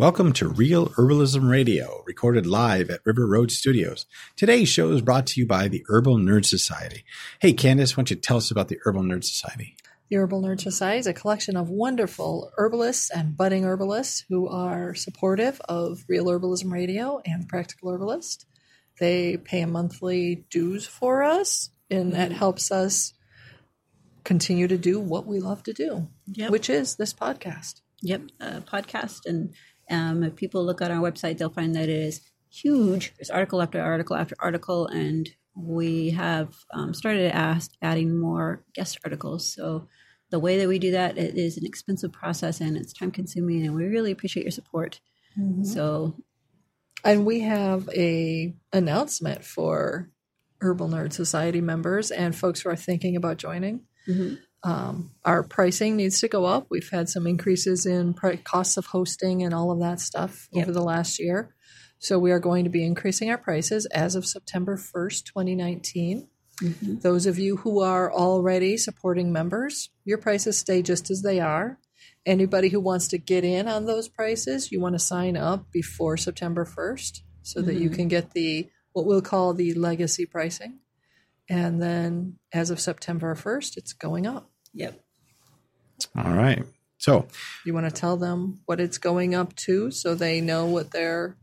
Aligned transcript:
Welcome 0.00 0.32
to 0.32 0.48
Real 0.48 0.86
Herbalism 0.86 1.50
Radio, 1.50 2.02
recorded 2.06 2.46
live 2.46 2.88
at 2.88 3.04
River 3.04 3.26
Road 3.26 3.50
Studios. 3.52 4.06
Today's 4.34 4.70
show 4.70 4.92
is 4.92 5.02
brought 5.02 5.26
to 5.26 5.40
you 5.40 5.46
by 5.46 5.68
the 5.68 5.84
Herbal 5.88 6.16
Nerd 6.16 6.46
Society. 6.46 7.04
Hey, 7.38 7.52
Candace, 7.52 7.94
why 7.94 8.00
don't 8.00 8.10
you 8.10 8.16
tell 8.16 8.38
us 8.38 8.50
about 8.50 8.68
the 8.68 8.78
Herbal 8.82 9.02
Nerd 9.02 9.24
Society? 9.24 9.76
The 10.08 10.16
Herbal 10.16 10.40
Nerd 10.40 10.62
Society 10.62 11.00
is 11.00 11.06
a 11.06 11.12
collection 11.12 11.54
of 11.54 11.68
wonderful 11.68 12.50
herbalists 12.56 13.10
and 13.10 13.36
budding 13.36 13.66
herbalists 13.66 14.24
who 14.30 14.48
are 14.48 14.94
supportive 14.94 15.60
of 15.68 16.02
Real 16.08 16.24
Herbalism 16.24 16.72
Radio 16.72 17.20
and 17.26 17.46
Practical 17.46 17.90
Herbalist. 17.90 18.46
They 19.00 19.36
pay 19.36 19.60
a 19.60 19.66
monthly 19.66 20.46
dues 20.48 20.86
for 20.86 21.22
us, 21.22 21.68
and 21.90 22.14
that 22.14 22.30
mm-hmm. 22.30 22.38
helps 22.38 22.72
us 22.72 23.12
continue 24.24 24.66
to 24.66 24.78
do 24.78 24.98
what 24.98 25.26
we 25.26 25.40
love 25.40 25.62
to 25.64 25.74
do, 25.74 26.08
Yep. 26.26 26.50
which 26.52 26.70
is 26.70 26.96
this 26.96 27.12
podcast. 27.12 27.82
Yep, 28.02 28.22
a 28.40 28.60
podcast. 28.62 29.26
And 29.26 29.52
um, 29.90 30.22
if 30.22 30.36
people 30.36 30.64
look 30.64 30.80
at 30.80 30.90
our 30.90 31.10
website, 31.10 31.38
they'll 31.38 31.50
find 31.50 31.74
that 31.74 31.88
it 31.88 31.90
is 31.90 32.20
huge. 32.48 33.12
There's 33.16 33.30
article 33.30 33.60
after 33.60 33.80
article 33.80 34.16
after 34.16 34.36
article, 34.38 34.86
and 34.86 35.28
we 35.54 36.10
have 36.10 36.54
um, 36.72 36.94
started 36.94 37.34
ask, 37.34 37.72
adding 37.82 38.18
more 38.18 38.64
guest 38.74 38.98
articles. 39.04 39.52
So 39.52 39.88
the 40.30 40.38
way 40.38 40.58
that 40.58 40.68
we 40.68 40.78
do 40.78 40.92
that 40.92 41.18
it 41.18 41.36
is 41.36 41.56
an 41.56 41.66
expensive 41.66 42.12
process 42.12 42.60
and 42.60 42.76
it's 42.76 42.92
time 42.92 43.10
consuming, 43.10 43.66
and 43.66 43.74
we 43.74 43.84
really 43.86 44.12
appreciate 44.12 44.44
your 44.44 44.52
support. 44.52 45.00
So 45.64 46.14
And 47.04 47.24
we 47.24 47.40
have 47.40 47.88
a 47.94 48.54
announcement 48.72 49.44
for 49.44 50.10
Herbal 50.60 50.88
Nerd 50.90 51.12
Society 51.12 51.60
members 51.60 52.10
and 52.10 52.36
folks 52.36 52.60
who 52.60 52.68
are 52.68 52.76
thinking 52.76 53.16
about 53.16 53.38
joining. 53.38 53.82
Um, 54.62 55.12
our 55.24 55.42
pricing 55.42 55.96
needs 55.96 56.20
to 56.20 56.28
go 56.28 56.44
up. 56.44 56.66
We've 56.70 56.88
had 56.90 57.08
some 57.08 57.26
increases 57.26 57.86
in 57.86 58.12
pri- 58.14 58.36
costs 58.36 58.76
of 58.76 58.86
hosting 58.86 59.42
and 59.42 59.54
all 59.54 59.70
of 59.70 59.80
that 59.80 60.00
stuff 60.00 60.48
Yep. 60.52 60.64
over 60.64 60.72
the 60.72 60.82
last 60.82 61.18
year. 61.18 61.54
So 61.98 62.18
we 62.18 62.30
are 62.32 62.38
going 62.40 62.64
to 62.64 62.70
be 62.70 62.84
increasing 62.84 63.30
our 63.30 63.38
prices 63.38 63.86
as 63.86 64.14
of 64.14 64.26
September 64.26 64.76
1st, 64.76 65.24
2019. 65.24 66.28
Those 66.82 67.24
of 67.24 67.38
you 67.38 67.56
who 67.58 67.80
are 67.80 68.12
already 68.12 68.76
supporting 68.76 69.32
members, 69.32 69.88
your 70.04 70.18
prices 70.18 70.58
stay 70.58 70.82
just 70.82 71.10
as 71.10 71.22
they 71.22 71.40
are. 71.40 71.78
Anybody 72.26 72.68
who 72.68 72.80
wants 72.80 73.08
to 73.08 73.18
get 73.18 73.44
in 73.44 73.66
on 73.66 73.86
those 73.86 74.08
prices, 74.08 74.70
you 74.70 74.78
want 74.78 74.94
to 74.94 74.98
sign 74.98 75.38
up 75.38 75.70
before 75.72 76.18
September 76.18 76.66
1st 76.66 77.22
so 77.42 77.62
that 77.62 77.76
you 77.76 77.88
can 77.88 78.08
get 78.08 78.32
the 78.32 78.68
what 78.92 79.06
we'll 79.06 79.22
call 79.22 79.54
the 79.54 79.72
legacy 79.72 80.26
pricing. 80.26 80.80
And 81.48 81.80
then 81.80 82.38
as 82.52 82.70
of 82.70 82.78
September 82.78 83.34
1st, 83.34 83.78
it's 83.78 83.92
going 83.94 84.26
up. 84.26 84.49
Yep, 84.72 85.00
All 86.16 86.32
right. 86.32 86.64
So, 86.98 87.26
You 87.64 87.72
want 87.74 87.86
to 87.86 87.92
tell 87.92 88.16
them 88.18 88.60
what 88.66 88.78
it's 88.80 88.98
going 88.98 89.34
up 89.34 89.56
to 89.56 89.90
so 89.90 90.14
they 90.14 90.40
know 90.42 90.66
what 90.66 90.90
they're 90.90 91.36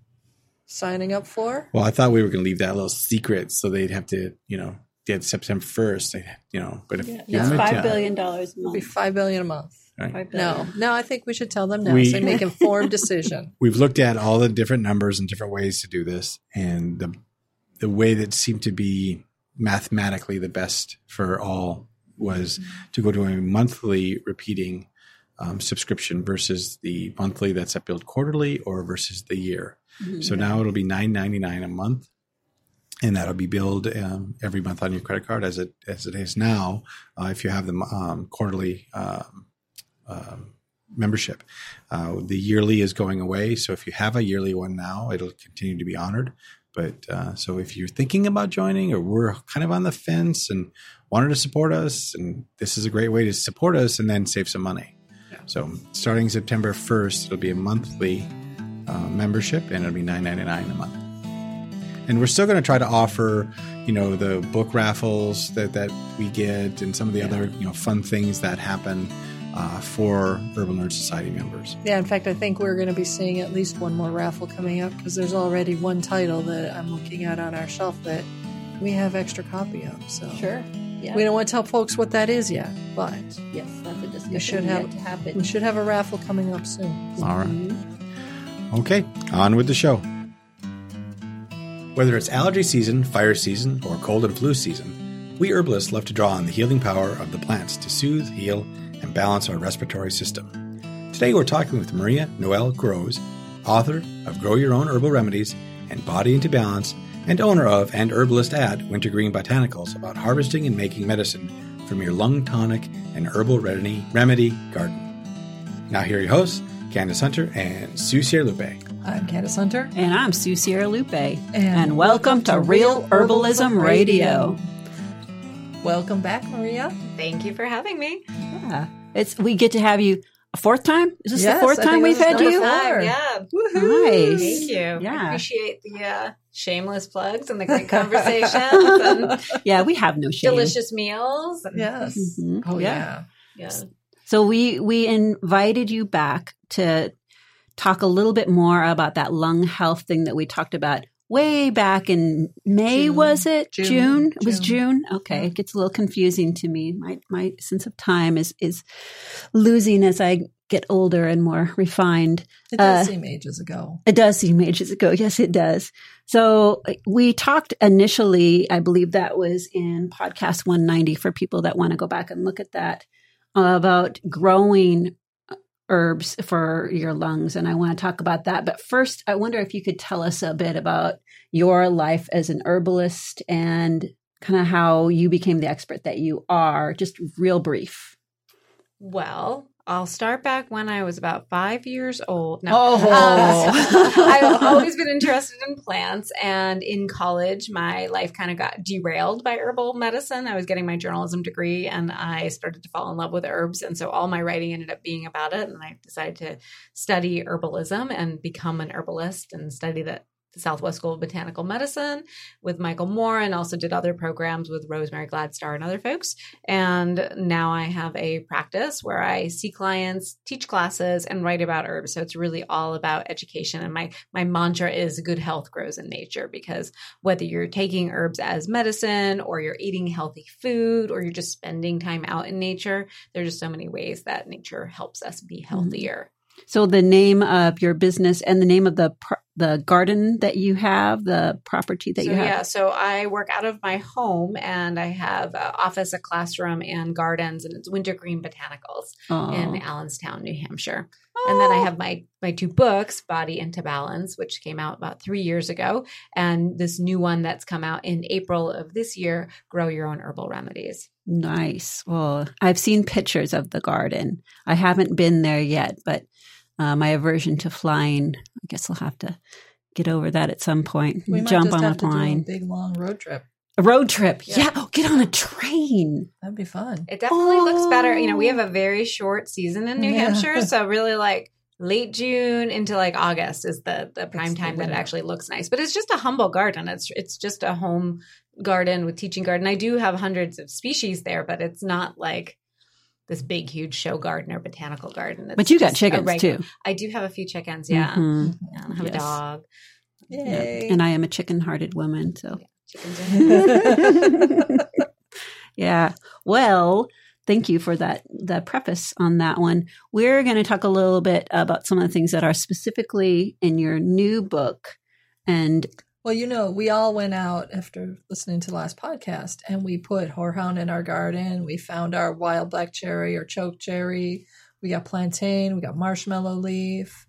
signing 0.65 1.13
up 1.13 1.25
for? 1.25 1.67
well, 1.73 1.83
I 1.83 1.91
thought 1.91 2.11
we 2.11 2.21
were 2.21 2.29
going 2.29 2.43
to 2.43 2.49
leave 2.49 2.59
that 2.59 2.71
a 2.71 2.73
little 2.73 2.89
secret 2.89 3.51
so 3.51 3.69
they'd 3.69 3.89
have 3.91 4.05
to, 4.07 4.33
you 4.47 4.57
know, 4.57 4.75
get 5.05 5.23
September 5.23 5.63
1st, 5.65 6.11
they- 6.11 6.25
you 6.51 6.59
know, 6.59 6.83
but 6.89 6.99
if 6.99 7.07
you 7.07 7.21
yeah. 7.27 7.39
want 7.41 7.51
me 7.53 7.57
five 7.57 7.75
to- 7.75 7.81
billion 7.81 8.13
dollars 8.13 8.55
a 8.55 8.59
It'll 8.59 8.71
be 8.73 8.79
month. 8.79 8.91
five 8.91 9.13
billion 9.13 9.41
a 9.41 9.45
month. 9.45 9.73
Right. 9.99 10.31
No, 10.31 10.67
no, 10.77 10.93
I 10.93 11.01
think 11.01 11.25
we 11.25 11.33
should 11.33 11.49
tell 11.49 11.65
them 11.65 11.83
now 11.83 11.93
We- 11.93 12.05
so 12.05 12.19
they 12.19 12.23
make 12.25 12.41
informed 12.43 12.91
decision. 12.91 13.53
we've 13.59 13.77
looked 13.77 13.97
at 13.97 14.15
all 14.17 14.37
the 14.37 14.49
different 14.49 14.83
numbers 14.83 15.17
and 15.19 15.27
different 15.27 15.53
ways 15.53 15.81
to 15.81 15.87
do 15.87 16.03
this 16.03 16.39
and 16.53 16.99
the 16.99 17.15
the 17.79 17.89
way 17.89 18.13
that 18.15 18.33
seemed 18.33 18.61
to 18.63 18.71
be 18.71 19.23
mathematically 19.57 20.37
the 20.39 20.49
best 20.49 20.97
for 21.07 21.39
all 21.39 21.87
was 22.17 22.59
to 22.91 23.01
go 23.01 23.11
to 23.11 23.23
a 23.23 23.37
monthly 23.37 24.21
repeating 24.25 24.87
um, 25.39 25.59
subscription 25.59 26.23
versus 26.25 26.77
the 26.81 27.13
monthly 27.17 27.51
that's 27.51 27.75
up 27.75 27.85
billed 27.85 28.05
quarterly 28.05 28.59
or 28.59 28.83
versus 28.83 29.23
the 29.23 29.37
year 29.37 29.77
so 30.21 30.35
now 30.35 30.59
it'll 30.59 30.71
be 30.71 30.83
9.99 30.83 31.63
a 31.63 31.67
month 31.67 32.09
and 33.03 33.15
that'll 33.15 33.33
be 33.33 33.47
billed 33.47 33.87
um, 33.95 34.35
every 34.41 34.61
month 34.61 34.81
on 34.81 34.91
your 34.91 35.01
credit 35.01 35.27
card 35.27 35.43
as 35.43 35.57
it 35.57 35.73
as 35.87 36.07
it 36.07 36.15
is 36.15 36.35
now 36.35 36.83
uh, 37.17 37.27
if 37.27 37.43
you 37.43 37.49
have 37.49 37.67
the 37.67 37.73
um, 37.91 38.27
quarterly 38.29 38.87
um, 38.93 39.45
um, 40.07 40.53
membership. 40.95 41.43
Uh, 41.91 42.15
the 42.21 42.37
yearly 42.37 42.81
is 42.81 42.93
going 42.93 43.19
away, 43.19 43.55
so 43.55 43.73
if 43.73 43.85
you 43.85 43.93
have 43.93 44.15
a 44.15 44.23
yearly 44.23 44.53
one 44.53 44.75
now, 44.75 45.11
it'll 45.11 45.31
continue 45.31 45.77
to 45.77 45.85
be 45.85 45.95
honored. 45.95 46.31
But 46.77 47.09
uh, 47.09 47.33
so 47.33 47.57
if 47.57 47.75
you're 47.75 47.87
thinking 47.87 48.27
about 48.27 48.51
joining, 48.51 48.93
or 48.93 49.01
we're 49.01 49.33
kind 49.51 49.63
of 49.63 49.71
on 49.71 49.81
the 49.81 49.91
fence 49.91 50.51
and 50.51 50.71
wanted 51.09 51.29
to 51.29 51.35
support 51.35 51.73
us, 51.73 52.13
and 52.15 52.45
this 52.59 52.77
is 52.77 52.85
a 52.85 52.91
great 52.91 53.07
way 53.07 53.25
to 53.25 53.33
support 53.33 53.75
us 53.75 53.97
and 53.97 54.07
then 54.07 54.27
save 54.27 54.47
some 54.47 54.61
money. 54.61 54.95
So 55.47 55.71
starting 55.93 56.29
September 56.29 56.73
1st, 56.73 57.25
it'll 57.25 57.37
be 57.37 57.49
a 57.49 57.55
monthly 57.55 58.27
uh, 58.87 59.07
membership, 59.09 59.63
and 59.71 59.85
it'll 59.85 59.91
be 59.91 60.03
$9.99 60.03 60.71
a 60.71 60.75
month. 60.75 60.93
And 62.07 62.19
we're 62.19 62.27
still 62.27 62.45
going 62.45 62.57
to 62.57 62.61
try 62.61 62.77
to 62.77 62.85
offer 62.85 63.51
you 63.87 63.93
know 63.93 64.15
the 64.15 64.45
book 64.49 64.73
raffles 64.73 65.53
that 65.55 65.73
that 65.73 65.89
we 66.19 66.29
get 66.29 66.81
and 66.81 66.95
some 66.95 67.07
of 67.07 67.13
the 67.13 67.23
other 67.23 67.45
you 67.57 67.65
know 67.65 67.73
fun 67.73 68.03
things 68.03 68.41
that 68.41 68.59
happen 68.59 69.07
uh, 69.57 69.79
for 69.79 70.35
Herbal 70.55 70.75
Nerd 70.75 70.91
Society 70.91 71.31
members. 71.31 71.75
Yeah, 71.83 71.97
in 71.97 72.05
fact, 72.05 72.27
I 72.27 72.35
think 72.35 72.59
we're 72.59 72.75
going 72.75 72.89
to 72.89 72.93
be 72.93 73.03
seeing 73.03 73.41
at 73.41 73.53
least 73.53 73.79
one 73.79 73.95
more 73.95 74.11
raffle 74.11 74.45
coming 74.45 74.81
up 74.81 74.95
because 74.97 75.15
there's 75.15 75.33
already 75.33 75.73
one 75.75 75.99
title 76.01 76.43
that 76.43 76.75
I'm 76.75 76.93
looking 76.93 77.23
at 77.23 77.39
on 77.39 77.55
our 77.55 77.67
shelf 77.67 78.01
that 78.03 78.23
we 78.79 78.91
have 78.91 79.15
extra 79.15 79.43
copy 79.45 79.83
of. 79.83 80.09
So 80.09 80.29
Sure. 80.35 80.63
Yeah. 81.01 81.15
we 81.15 81.23
don't 81.23 81.33
want 81.33 81.47
to 81.47 81.51
tell 81.51 81.63
folks 81.63 81.97
what 81.97 82.11
that 82.11 82.29
is 82.29 82.51
yet, 82.51 82.69
but 82.95 83.13
yes, 83.51 83.67
that's 83.83 84.03
a 84.03 84.07
discussion 84.07 84.31
we 84.33 84.39
should 84.39 84.63
yet 84.63 84.81
have 84.81 84.91
to 84.91 84.97
happen. 84.99 85.37
we 85.37 85.43
should 85.43 85.61
have 85.63 85.77
a 85.77 85.83
raffle 85.83 86.19
coming 86.19 86.53
up 86.53 86.65
soon. 86.65 87.15
All 87.23 87.37
right. 87.37 88.79
Okay, 88.79 89.05
on 89.33 89.55
with 89.55 89.67
the 89.67 89.73
show. 89.73 89.97
Whether 91.95 92.15
it's 92.15 92.29
allergy 92.29 92.63
season, 92.63 93.03
fire 93.03 93.33
season, 93.33 93.81
or 93.87 93.95
cold 93.97 94.25
and 94.25 94.37
flu 94.37 94.53
season, 94.53 95.35
we 95.39 95.51
herbalists 95.51 95.91
love 95.91 96.05
to 96.05 96.13
draw 96.13 96.29
on 96.29 96.45
the 96.45 96.51
healing 96.51 96.79
power 96.79 97.09
of 97.09 97.31
the 97.31 97.39
plants 97.39 97.77
to 97.77 97.89
soothe, 97.89 98.27
heal, 98.29 98.65
and 99.01 99.13
balance 99.13 99.49
our 99.49 99.57
respiratory 99.57 100.11
system. 100.11 100.79
Today 101.13 101.33
we're 101.33 101.43
talking 101.43 101.79
with 101.79 101.93
Maria 101.93 102.29
Noel 102.39 102.71
Groves, 102.71 103.19
author 103.65 104.03
of 104.25 104.39
Grow 104.39 104.55
Your 104.55 104.73
Own 104.73 104.87
Herbal 104.87 105.11
Remedies 105.11 105.55
and 105.89 106.05
Body 106.05 106.35
into 106.35 106.49
Balance, 106.49 106.93
and 107.27 107.41
owner 107.41 107.67
of 107.67 107.93
and 107.93 108.11
herbalist 108.11 108.53
at 108.53 108.81
Wintergreen 108.83 109.31
Botanicals 109.31 109.95
about 109.95 110.15
harvesting 110.15 110.65
and 110.65 110.77
making 110.77 111.07
medicine 111.07 111.49
from 111.87 112.01
your 112.01 112.13
lung 112.13 112.45
tonic 112.45 112.85
and 113.15 113.27
herbal 113.27 113.59
remedy, 113.59 114.05
remedy 114.13 114.51
garden. 114.71 115.03
Now 115.89 116.01
here 116.01 116.17
are 116.17 116.21
your 116.21 116.29
hosts, 116.29 116.61
Candace 116.91 117.19
Hunter 117.19 117.51
and 117.55 117.99
Sue 117.99 118.21
Lupe. 118.43 118.83
I'm 119.05 119.25
Candace 119.25 119.55
Hunter. 119.55 119.89
And 119.95 120.13
I'm 120.13 120.33
Sue 120.33 120.53
Sierralupe. 120.53 121.13
And, 121.13 121.55
And 121.55 121.97
welcome 121.97 122.41
to 122.43 122.59
Real 122.59 123.03
Herbalism 123.03 123.81
Radio. 123.81 124.57
Welcome 125.83 126.21
back, 126.21 126.43
Maria. 126.49 126.89
Thank 127.15 127.45
you 127.45 127.55
for 127.55 127.65
having 127.65 127.97
me. 127.97 128.23
Yeah. 128.61 128.87
It's 129.13 129.37
we 129.37 129.55
get 129.55 129.71
to 129.73 129.79
have 129.79 129.99
you 130.01 130.21
a 130.53 130.57
fourth 130.57 130.83
time? 130.83 131.09
Is 131.25 131.31
this 131.33 131.43
Yes, 131.43 131.55
the 131.57 131.61
fourth 131.61 131.81
time 131.81 132.01
we've 132.01 132.17
had 132.17 132.39
you? 132.39 132.61
five. 132.61 132.83
Four. 132.93 133.01
Yeah. 133.01 133.39
Nice. 133.73 134.39
Thank 134.39 134.69
you. 134.71 134.99
Yeah. 135.01 135.21
I 135.21 135.25
appreciate 135.27 135.81
the 135.83 136.03
uh, 136.03 136.31
shameless 136.51 137.07
plugs 137.07 137.49
and 137.49 137.59
the 137.59 137.65
great 137.65 137.89
conversations 137.89 139.49
Yeah, 139.65 139.81
we 139.83 139.95
have 139.95 140.17
no 140.17 140.31
shame. 140.31 140.51
delicious 140.51 140.91
meals. 140.93 141.65
And, 141.65 141.77
Yes. 141.77 142.17
Mhm. 142.41 142.63
Oh 142.65 142.79
yeah. 142.79 143.23
Yeah. 143.55 143.71
So 144.25 144.45
we 144.45 144.79
we 144.79 145.07
invited 145.07 145.89
you 145.91 146.05
back 146.05 146.53
to 146.71 147.13
talk 147.75 148.01
a 148.01 148.07
little 148.07 148.33
bit 148.33 148.49
more 148.49 148.83
about 148.83 149.15
that 149.15 149.33
lung 149.33 149.63
health 149.63 150.01
thing 150.03 150.25
that 150.25 150.35
we 150.35 150.45
talked 150.45 150.73
about 150.73 151.05
way 151.29 151.69
back 151.69 152.09
in 152.09 152.53
May 152.65 153.05
June. 153.05 153.15
was 153.15 153.45
it? 153.45 153.71
June. 153.71 154.31
It 154.35 154.45
was 154.45 154.59
June. 154.59 155.03
June. 155.09 155.17
Okay. 155.17 155.47
It 155.47 155.53
gets 155.53 155.73
a 155.73 155.77
little 155.77 155.89
confusing 155.89 156.53
to 156.55 156.67
me. 156.67 156.93
My 156.93 157.19
my 157.29 157.53
sense 157.59 157.85
of 157.85 157.95
time 157.97 158.37
is 158.37 158.53
is 158.59 158.83
losing 159.53 160.03
as 160.03 160.19
I 160.21 160.41
get 160.69 160.85
older 160.89 161.25
and 161.25 161.41
more 161.43 161.71
refined. 161.77 162.45
It 162.71 162.77
does 162.77 163.07
Uh, 163.07 163.11
seem 163.11 163.23
ages 163.23 163.59
ago. 163.59 164.01
It 164.05 164.15
does 164.15 164.37
seem 164.37 164.59
ages 164.61 164.91
ago. 164.91 165.11
Yes, 165.11 165.39
it 165.39 165.51
does. 165.51 165.91
So 166.25 166.81
we 167.05 167.31
talked 167.33 167.73
initially, 167.79 168.69
I 168.69 168.81
believe 168.81 169.13
that 169.13 169.37
was 169.37 169.69
in 169.73 170.09
podcast 170.09 170.65
190 170.67 171.15
for 171.15 171.31
people 171.31 171.61
that 171.61 171.77
want 171.77 171.91
to 171.91 171.97
go 171.97 172.07
back 172.07 172.31
and 172.31 172.43
look 172.43 172.59
at 172.59 172.73
that 172.73 173.05
about 173.55 174.19
growing 174.29 175.15
herbs 175.89 176.35
for 176.43 176.89
your 176.91 177.13
lungs. 177.13 177.55
And 177.55 177.67
I 177.67 177.75
want 177.75 177.97
to 177.97 178.01
talk 178.01 178.21
about 178.21 178.43
that. 178.45 178.65
But 178.65 178.81
first, 178.81 179.23
I 179.27 179.35
wonder 179.35 179.59
if 179.59 179.73
you 179.73 179.83
could 179.83 179.99
tell 179.99 180.21
us 180.21 180.43
a 180.43 180.53
bit 180.53 180.75
about 180.75 181.15
your 181.51 181.89
life 181.89 182.27
as 182.31 182.49
an 182.49 182.61
herbalist 182.65 183.41
and 183.47 184.05
kind 184.41 184.59
of 184.59 184.67
how 184.67 185.07
you 185.07 185.29
became 185.29 185.59
the 185.59 185.69
expert 185.69 186.03
that 186.03 186.19
you 186.19 186.45
are, 186.49 186.93
just 186.93 187.19
real 187.37 187.59
brief. 187.59 188.15
Well, 188.99 189.69
I'll 189.87 190.05
start 190.05 190.43
back 190.43 190.69
when 190.69 190.89
I 190.89 191.03
was 191.03 191.17
about 191.17 191.47
five 191.49 191.87
years 191.87 192.21
old. 192.27 192.61
No, 192.61 192.73
Oh. 192.75 192.95
Um, 192.95 193.73
so 193.73 194.21
I've 194.23 194.61
always 194.61 194.97
been 194.97 195.07
interested 195.07 195.57
in 195.65 195.75
plants, 195.75 196.29
and 196.43 196.83
in 196.83 197.07
college, 197.07 197.69
my 197.71 198.07
life 198.07 198.33
kind 198.33 198.51
of 198.51 198.57
got 198.57 198.83
derailed 198.83 199.45
by 199.45 199.55
herbal 199.55 199.93
medicine. 199.93 200.45
I 200.45 200.55
was 200.55 200.65
getting 200.65 200.85
my 200.85 200.97
journalism 200.97 201.41
degree, 201.41 201.87
and 201.87 202.11
I 202.11 202.49
started 202.49 202.83
to 202.83 202.89
fall 202.89 203.09
in 203.11 203.17
love 203.17 203.31
with 203.31 203.45
herbs, 203.45 203.81
and 203.81 203.97
so 203.97 204.09
all 204.09 204.27
my 204.27 204.41
writing 204.41 204.73
ended 204.73 204.91
up 204.91 205.03
being 205.03 205.25
about 205.25 205.53
it. 205.53 205.69
And 205.69 205.81
I 205.81 205.97
decided 206.03 206.35
to 206.37 206.57
study 206.93 207.43
herbalism 207.45 208.13
and 208.13 208.41
become 208.41 208.81
an 208.81 208.91
herbalist 208.91 209.53
and 209.53 209.71
study 209.71 210.03
that 210.03 210.25
Southwest 210.59 210.97
School 210.97 211.13
of 211.13 211.19
Botanical 211.19 211.63
Medicine 211.63 212.23
with 212.61 212.79
Michael 212.79 213.05
Moore 213.05 213.39
and 213.39 213.53
also 213.53 213.77
did 213.77 213.93
other 213.93 214.13
programs 214.13 214.69
with 214.69 214.85
Rosemary 214.89 215.27
Gladstar 215.27 215.75
and 215.75 215.83
other 215.83 215.99
folks. 215.99 216.35
And 216.67 217.29
now 217.37 217.71
I 217.71 217.83
have 217.83 218.15
a 218.15 218.41
practice 218.41 219.03
where 219.03 219.21
I 219.21 219.47
see 219.47 219.71
clients, 219.71 220.37
teach 220.45 220.67
classes, 220.67 221.25
and 221.25 221.43
write 221.43 221.61
about 221.61 221.87
herbs. 221.87 222.13
So 222.13 222.21
it's 222.21 222.35
really 222.35 222.63
all 222.63 222.93
about 222.93 223.27
education. 223.29 223.81
And 223.81 223.93
my 223.93 224.11
my 224.33 224.43
mantra 224.43 224.91
is 224.91 225.19
good 225.21 225.39
health 225.39 225.71
grows 225.71 225.97
in 225.97 226.09
nature 226.09 226.47
because 226.47 226.91
whether 227.21 227.43
you're 227.43 227.67
taking 227.67 228.11
herbs 228.11 228.39
as 228.39 228.67
medicine 228.67 229.41
or 229.41 229.61
you're 229.61 229.77
eating 229.79 230.07
healthy 230.07 230.45
food 230.61 231.11
or 231.11 231.21
you're 231.21 231.31
just 231.31 231.51
spending 231.51 231.99
time 231.99 232.25
out 232.27 232.47
in 232.47 232.59
nature, 232.59 233.07
there's 233.33 233.47
just 233.47 233.59
so 233.59 233.69
many 233.69 233.87
ways 233.87 234.23
that 234.23 234.47
nature 234.47 234.85
helps 234.85 235.21
us 235.21 235.41
be 235.41 235.57
mm-hmm. 235.57 235.75
healthier. 235.75 236.31
So 236.67 236.85
the 236.85 237.01
name 237.01 237.41
of 237.43 237.81
your 237.81 237.93
business 237.93 238.41
and 238.41 238.61
the 238.61 238.65
name 238.65 238.87
of 238.87 238.97
the 238.97 239.15
the 239.55 239.81
garden 239.83 240.37
that 240.41 240.55
you 240.55 240.75
have, 240.75 241.23
the 241.23 241.59
property 241.65 242.11
that 242.11 242.25
so, 242.25 242.29
you 242.29 242.37
have. 242.37 242.45
Yeah, 242.45 242.61
so 242.61 242.89
I 242.89 243.25
work 243.25 243.47
out 243.49 243.65
of 243.65 243.79
my 243.81 243.97
home 243.97 244.55
and 244.55 244.99
I 244.99 245.07
have 245.07 245.55
an 245.55 245.71
office, 245.73 246.13
a 246.13 246.19
classroom, 246.19 246.83
and 246.83 247.15
gardens, 247.15 247.65
and 247.65 247.73
it's 247.73 247.89
Wintergreen 247.89 248.43
Botanicals 248.43 249.13
Oh. 249.31 249.51
in 249.51 249.81
Allenstown, 249.81 250.43
New 250.43 250.53
Hampshire. 250.53 251.09
And 251.47 251.59
then 251.59 251.71
I 251.71 251.77
have 251.85 251.97
my 251.97 252.25
my 252.41 252.51
two 252.51 252.67
books, 252.67 253.21
Body 253.21 253.59
into 253.59 253.81
Balance, 253.81 254.37
which 254.37 254.61
came 254.61 254.79
out 254.79 254.97
about 254.97 255.21
three 255.21 255.41
years 255.41 255.69
ago, 255.69 256.05
and 256.35 256.77
this 256.77 256.99
new 256.99 257.17
one 257.17 257.43
that's 257.43 257.63
come 257.63 257.85
out 257.85 258.03
in 258.03 258.25
April 258.29 258.69
of 258.69 258.93
this 258.93 259.15
year, 259.15 259.49
Grow 259.69 259.87
Your 259.87 260.07
Own 260.07 260.19
Herbal 260.19 260.49
Remedies. 260.49 261.09
Nice. 261.25 262.03
Well, 262.05 262.47
I've 262.61 262.77
seen 262.77 263.05
pictures 263.05 263.53
of 263.53 263.69
the 263.69 263.81
garden. 263.81 264.43
I 264.65 264.73
haven't 264.73 265.15
been 265.15 265.41
there 265.41 265.61
yet, 265.61 265.99
but 266.05 266.23
uh, 266.79 266.95
my 266.95 267.09
aversion 267.09 267.57
to 267.57 267.69
flying, 267.69 268.35
I 268.37 268.65
guess 268.67 268.89
I'll 268.89 268.95
have 268.97 269.17
to 269.19 269.37
get 269.95 270.07
over 270.07 270.29
that 270.31 270.49
at 270.49 270.61
some 270.61 270.83
point. 270.83 271.23
We 271.27 271.41
might 271.41 271.49
Jump 271.49 271.65
just 271.65 271.75
on 271.77 271.83
have 271.83 271.95
a 271.95 271.99
to 271.99 272.05
a 272.07 272.09
plane. 272.11 272.43
big 272.45 272.63
long 272.63 272.93
road 272.93 273.19
trip. 273.19 273.43
A 273.79 273.83
road 273.83 274.09
trip. 274.09 274.47
Yeah. 274.47 274.57
Yeah. 274.57 274.69
Oh, 274.75 274.89
get 274.91 275.09
on 275.11 275.19
a 275.21 275.25
train. 275.27 276.29
That'd 276.41 276.55
be 276.57 276.65
fun. 276.65 277.05
It 277.09 277.19
definitely 277.19 277.57
looks 277.61 277.85
better. 277.87 278.17
You 278.17 278.27
know, 278.27 278.35
we 278.37 278.49
Oh. 278.49 278.55
have 278.57 278.69
a 278.69 278.71
very 278.71 279.05
short 279.05 279.47
season 279.49 279.87
in 279.87 279.99
New 280.01 280.09
Yeah. 280.11 280.29
Hampshire, 280.31 280.61
so 280.61 280.85
really 280.87 281.15
like 281.15 281.51
late 281.79 282.11
June 282.13 282.71
into 282.71 282.95
like 282.97 283.15
August 283.15 283.63
is 283.65 283.83
the 283.83 284.11
the 284.15 284.25
prime 284.25 284.53
the 284.55 284.59
time 284.59 284.77
that 284.77 284.89
it 284.89 284.93
actually 284.93 285.21
looks 285.21 285.47
nice. 285.49 285.69
But 285.69 285.79
it's 285.79 285.93
just 285.93 286.09
a 286.09 286.17
humble 286.17 286.49
garden. 286.49 286.87
It's 286.87 287.09
it's 287.11 287.37
just 287.37 287.61
a 287.61 287.75
home 287.75 288.21
garden 288.63 289.05
with 289.05 289.15
teaching 289.15 289.43
garden. 289.43 289.67
I 289.67 289.75
do 289.75 289.97
have 289.97 290.15
hundreds 290.15 290.57
of 290.57 290.71
species 290.71 291.21
there, 291.21 291.43
but 291.43 291.61
it's 291.61 291.83
not 291.83 292.17
like 292.17 292.57
this 293.27 293.41
big 293.41 293.69
huge 293.69 293.93
show 293.93 294.17
garden 294.17 294.51
or 294.53 294.59
botanical 294.59 295.11
garden. 295.11 295.51
But 295.55 295.69
you 295.69 295.79
got 295.79 295.91
a 295.91 295.95
chickens 295.95 296.41
too. 296.41 296.59
I 296.85 296.93
do 296.93 297.09
have 297.09 297.23
a 297.23 297.29
few 297.29 297.45
chickens, 297.45 297.89
yeah. 297.89 298.13
Mhm. 298.15 298.57
Yeah, 298.73 298.85
I 298.89 298.93
have 298.95 299.05
a 299.05 299.09
Yes. 299.09 299.21
dog. 299.21 299.63
Yeah. 300.29 300.43
Yay. 300.45 300.87
And 300.89 301.01
I 301.01 301.09
am 301.09 301.23
a 301.23 301.27
chicken 301.27 301.59
hearted 301.61 301.93
woman. 301.93 302.35
So, 302.35 302.57
Chickens 302.87 303.19
yeah. 305.75 306.13
Well, 306.45 307.07
thank 307.45 307.69
you 307.69 307.79
for 307.79 307.95
that, 307.97 308.23
the 308.29 308.61
preface 308.61 309.13
on 309.17 309.37
that 309.39 309.57
one. 309.59 309.85
We're 310.11 310.43
going 310.43 310.55
to 310.55 310.63
talk 310.63 310.83
a 310.83 310.89
little 310.89 311.21
bit 311.21 311.47
about 311.51 311.85
some 311.87 311.97
of 311.97 312.07
the 312.07 312.13
things 312.13 312.31
that 312.31 312.43
are 312.43 312.53
specifically 312.53 313.57
in 313.61 313.77
your 313.77 313.99
new 313.99 314.41
book. 314.41 314.95
And 315.45 315.85
Well, 316.27 316.35
you 316.35 316.45
know, 316.45 316.71
we 316.71 316.89
all 316.89 317.13
went 317.13 317.33
out 317.33 317.69
after 317.71 318.17
listening 318.29 318.59
to 318.59 318.67
the 318.67 318.75
last 318.75 318.97
podcast 318.97 319.59
and 319.69 319.81
we 319.81 319.97
put 319.97 320.27
horehound 320.27 320.77
in 320.77 320.89
our 320.89 321.01
garden. 321.01 321.63
We 321.63 321.77
found 321.77 322.13
our 322.13 322.33
wild 322.33 322.69
black 322.69 322.91
cherry 322.91 323.37
or 323.37 323.45
choke 323.45 323.79
cherry. 323.79 324.45
We 324.83 324.89
got 324.89 325.05
plantain. 325.05 325.73
We 325.73 325.79
got 325.81 325.95
marshmallow 325.95 326.55
leaf. 326.55 327.25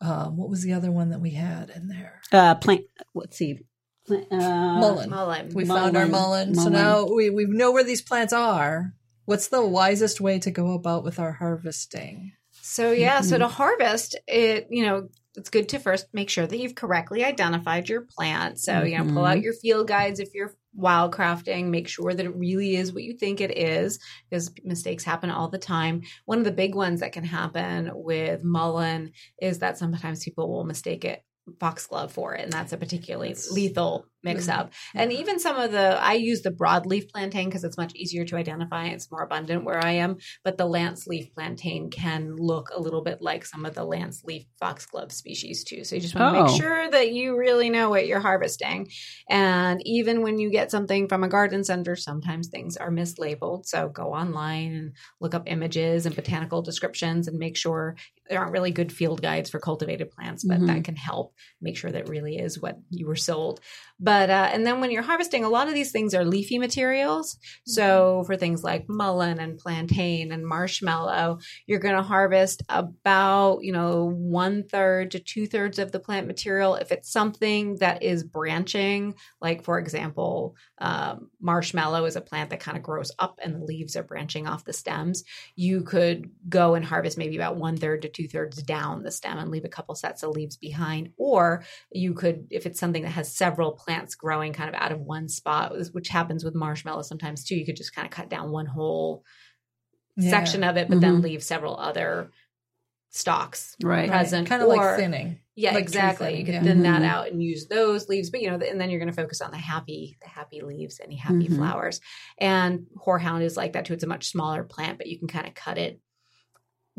Um, 0.00 0.36
what 0.36 0.50
was 0.50 0.64
the 0.64 0.72
other 0.72 0.90
one 0.90 1.10
that 1.10 1.20
we 1.20 1.30
had 1.30 1.70
in 1.70 1.86
there? 1.86 2.22
uh, 2.32 2.56
plant, 2.56 2.86
let's 3.14 3.36
see. 3.36 3.60
Plant, 4.08 4.26
uh, 4.32 4.80
Mullein. 4.80 5.10
mullein. 5.10 5.54
We 5.54 5.64
found 5.64 5.96
our 5.96 6.06
mullein. 6.08 6.52
mullein. 6.52 6.54
So 6.56 6.70
now 6.70 7.04
we, 7.04 7.30
we 7.30 7.44
know 7.44 7.70
where 7.70 7.84
these 7.84 8.02
plants 8.02 8.32
are. 8.32 8.94
What's 9.26 9.46
the 9.46 9.64
wisest 9.64 10.20
way 10.20 10.40
to 10.40 10.50
go 10.50 10.72
about 10.72 11.04
with 11.04 11.20
our 11.20 11.34
harvesting? 11.34 12.32
So 12.62 12.90
yeah, 12.90 13.20
so 13.20 13.36
Mhm. 13.36 13.40
to 13.40 13.48
harvest 13.48 14.16
it, 14.26 14.66
you 14.70 14.84
know, 14.84 15.08
it's 15.40 15.48
good 15.48 15.70
to 15.70 15.78
first 15.78 16.06
make 16.12 16.28
sure 16.28 16.46
that 16.46 16.58
you've 16.58 16.74
correctly 16.74 17.24
identified 17.24 17.88
your 17.88 18.02
plant. 18.02 18.58
So, 18.58 18.82
you 18.82 18.98
know, 18.98 19.10
pull 19.10 19.24
out 19.24 19.36
mm-hmm. 19.36 19.44
your 19.44 19.54
field 19.54 19.88
guides 19.88 20.20
if 20.20 20.34
you're 20.34 20.54
wild 20.74 21.12
crafting, 21.14 21.68
make 21.68 21.88
sure 21.88 22.12
that 22.12 22.26
it 22.26 22.36
really 22.36 22.76
is 22.76 22.92
what 22.92 23.04
you 23.04 23.14
think 23.14 23.40
it 23.40 23.56
is 23.56 23.98
because 24.28 24.52
mistakes 24.62 25.02
happen 25.02 25.30
all 25.30 25.48
the 25.48 25.58
time. 25.58 26.02
One 26.26 26.38
of 26.38 26.44
the 26.44 26.52
big 26.52 26.74
ones 26.74 27.00
that 27.00 27.12
can 27.12 27.24
happen 27.24 27.90
with 27.94 28.44
mullein 28.44 29.12
is 29.40 29.60
that 29.60 29.78
sometimes 29.78 30.22
people 30.22 30.50
will 30.50 30.64
mistake 30.64 31.06
it 31.06 31.24
foxglove 31.58 32.12
for 32.12 32.36
it 32.36 32.44
and 32.44 32.52
that's 32.52 32.72
a 32.72 32.76
particularly 32.76 33.30
That's 33.30 33.50
lethal 33.50 34.06
mix 34.22 34.48
up. 34.48 34.72
And 34.94 35.12
even 35.12 35.38
some 35.38 35.56
of 35.56 35.72
the, 35.72 35.98
I 36.00 36.14
use 36.14 36.42
the 36.42 36.50
broadleaf 36.50 37.08
plantain 37.10 37.46
because 37.46 37.64
it's 37.64 37.76
much 37.78 37.94
easier 37.94 38.24
to 38.26 38.36
identify. 38.36 38.86
It's 38.86 39.10
more 39.10 39.22
abundant 39.22 39.64
where 39.64 39.82
I 39.82 39.92
am. 39.92 40.18
But 40.44 40.58
the 40.58 40.66
lance 40.66 41.06
leaf 41.06 41.32
plantain 41.34 41.90
can 41.90 42.36
look 42.36 42.68
a 42.74 42.80
little 42.80 43.02
bit 43.02 43.22
like 43.22 43.44
some 43.46 43.64
of 43.64 43.74
the 43.74 43.84
lance 43.84 44.22
leaf 44.24 44.44
foxglove 44.58 45.12
species 45.12 45.64
too. 45.64 45.84
So 45.84 45.94
you 45.96 46.00
just 46.02 46.14
want 46.14 46.34
to 46.34 46.40
Oh. 46.40 46.44
make 46.44 46.60
sure 46.60 46.90
that 46.90 47.12
you 47.12 47.36
really 47.38 47.70
know 47.70 47.88
what 47.90 48.06
you're 48.06 48.20
harvesting. 48.20 48.90
And 49.28 49.80
even 49.86 50.22
when 50.22 50.38
you 50.38 50.50
get 50.50 50.70
something 50.70 51.08
from 51.08 51.24
a 51.24 51.28
garden 51.28 51.64
center, 51.64 51.96
sometimes 51.96 52.48
things 52.48 52.76
are 52.76 52.90
mislabeled. 52.90 53.66
So 53.66 53.88
go 53.88 54.12
online 54.12 54.74
and 54.74 54.92
look 55.20 55.34
up 55.34 55.44
images 55.46 56.06
and 56.06 56.14
botanical 56.14 56.62
descriptions 56.62 57.26
and 57.28 57.38
make 57.38 57.56
sure 57.56 57.96
there 58.28 58.38
aren't 58.38 58.52
really 58.52 58.70
good 58.70 58.92
field 58.92 59.22
guides 59.22 59.50
for 59.50 59.58
cultivated 59.58 60.10
plants, 60.10 60.44
but 60.44 60.58
Mhm. 60.60 60.66
that 60.68 60.84
can 60.84 60.94
help 60.96 61.34
make 61.60 61.76
sure 61.76 61.90
that 61.90 62.08
really 62.08 62.36
is 62.36 62.60
what 62.60 62.76
you 62.90 63.06
were 63.06 63.16
sold. 63.16 63.60
But 63.98 64.09
uh, 64.10 64.50
and 64.52 64.66
then 64.66 64.80
when 64.80 64.90
you're 64.90 65.02
harvesting, 65.02 65.44
a 65.44 65.48
lot 65.48 65.68
of 65.68 65.74
these 65.74 65.92
things 65.92 66.14
are 66.14 66.24
leafy 66.24 66.58
materials. 66.58 67.36
So 67.66 68.24
for 68.26 68.36
things 68.36 68.64
like 68.64 68.88
mullein 68.88 69.38
and 69.38 69.58
plantain 69.58 70.32
and 70.32 70.44
marshmallow, 70.44 71.38
you're 71.66 71.78
going 71.78 71.94
to 71.94 72.02
harvest 72.02 72.62
about 72.68 73.60
you 73.62 73.72
know 73.72 74.10
one 74.10 74.64
third 74.64 75.12
to 75.12 75.20
two 75.20 75.46
thirds 75.46 75.78
of 75.78 75.92
the 75.92 76.00
plant 76.00 76.26
material. 76.26 76.74
If 76.74 76.90
it's 76.90 77.12
something 77.12 77.76
that 77.76 78.02
is 78.02 78.24
branching, 78.24 79.14
like 79.40 79.62
for 79.62 79.78
example, 79.78 80.56
um, 80.80 81.30
marshmallow 81.40 82.04
is 82.06 82.16
a 82.16 82.20
plant 82.20 82.50
that 82.50 82.60
kind 82.60 82.76
of 82.76 82.82
grows 82.82 83.12
up 83.18 83.38
and 83.42 83.54
the 83.54 83.64
leaves 83.64 83.96
are 83.96 84.02
branching 84.02 84.46
off 84.46 84.64
the 84.64 84.72
stems. 84.72 85.24
You 85.54 85.82
could 85.82 86.30
go 86.48 86.74
and 86.74 86.84
harvest 86.84 87.18
maybe 87.18 87.36
about 87.36 87.56
one 87.56 87.76
third 87.76 88.02
to 88.02 88.08
two 88.08 88.26
thirds 88.28 88.62
down 88.62 89.02
the 89.02 89.10
stem 89.12 89.38
and 89.38 89.50
leave 89.50 89.64
a 89.64 89.68
couple 89.68 89.94
sets 89.94 90.22
of 90.22 90.30
leaves 90.30 90.56
behind, 90.56 91.12
or 91.18 91.64
you 91.92 92.14
could 92.14 92.46
if 92.50 92.64
it's 92.66 92.80
something 92.80 93.02
that 93.02 93.10
has 93.10 93.34
several 93.34 93.72
plants 93.72 94.14
growing 94.14 94.52
kind 94.52 94.74
of 94.74 94.80
out 94.80 94.92
of 94.92 95.00
one 95.00 95.28
spot 95.28 95.72
which 95.92 96.08
happens 96.08 96.44
with 96.44 96.54
marshmallow 96.54 97.02
sometimes 97.02 97.44
too 97.44 97.56
you 97.56 97.66
could 97.66 97.76
just 97.76 97.94
kind 97.94 98.06
of 98.06 98.10
cut 98.12 98.28
down 98.30 98.50
one 98.50 98.66
whole 98.66 99.24
Yeah. 100.16 100.30
section 100.30 100.64
of 100.64 100.76
it 100.76 100.88
but 100.88 101.00
then 101.00 101.18
Mhm. 101.20 101.22
leave 101.24 101.42
several 101.42 101.76
other 101.78 102.30
stalks 103.10 103.76
Right. 103.82 104.08
present 104.08 104.48
Kind 104.48 104.62
of 104.62 104.68
or- 104.68 104.76
like 104.76 104.96
thinning. 104.96 105.40
Yeah 105.60 105.72
Like 105.74 105.82
exactly 105.82 106.38
you 106.38 106.44
could 106.44 106.54
yeah. 106.54 106.62
thin 106.62 106.82
that 106.82 107.02
Mhm. 107.02 107.06
out 107.14 107.28
and 107.30 107.42
use 107.42 107.66
those 107.68 108.08
leaves 108.08 108.30
but 108.30 108.40
you 108.40 108.48
know 108.50 108.56
and 108.70 108.80
then 108.80 108.88
you're 108.90 109.00
going 109.04 109.14
to 109.14 109.22
focus 109.22 109.40
on 109.40 109.50
the 109.50 109.58
happy 109.58 110.16
the 110.22 110.28
happy 110.28 110.60
leaves 110.62 111.00
any 111.02 111.16
happy 111.16 111.48
Mhm. 111.48 111.56
flowers 111.56 112.00
and 112.38 112.86
horehound 113.04 113.42
is 113.42 113.56
like 113.56 113.72
that 113.74 113.84
too 113.84 113.94
it's 113.94 114.04
a 114.04 114.14
much 114.14 114.26
smaller 114.28 114.64
plant 114.64 114.98
but 114.98 115.06
you 115.08 115.18
can 115.18 115.28
kind 115.28 115.46
of 115.48 115.54
cut 115.54 115.78
it 115.78 116.00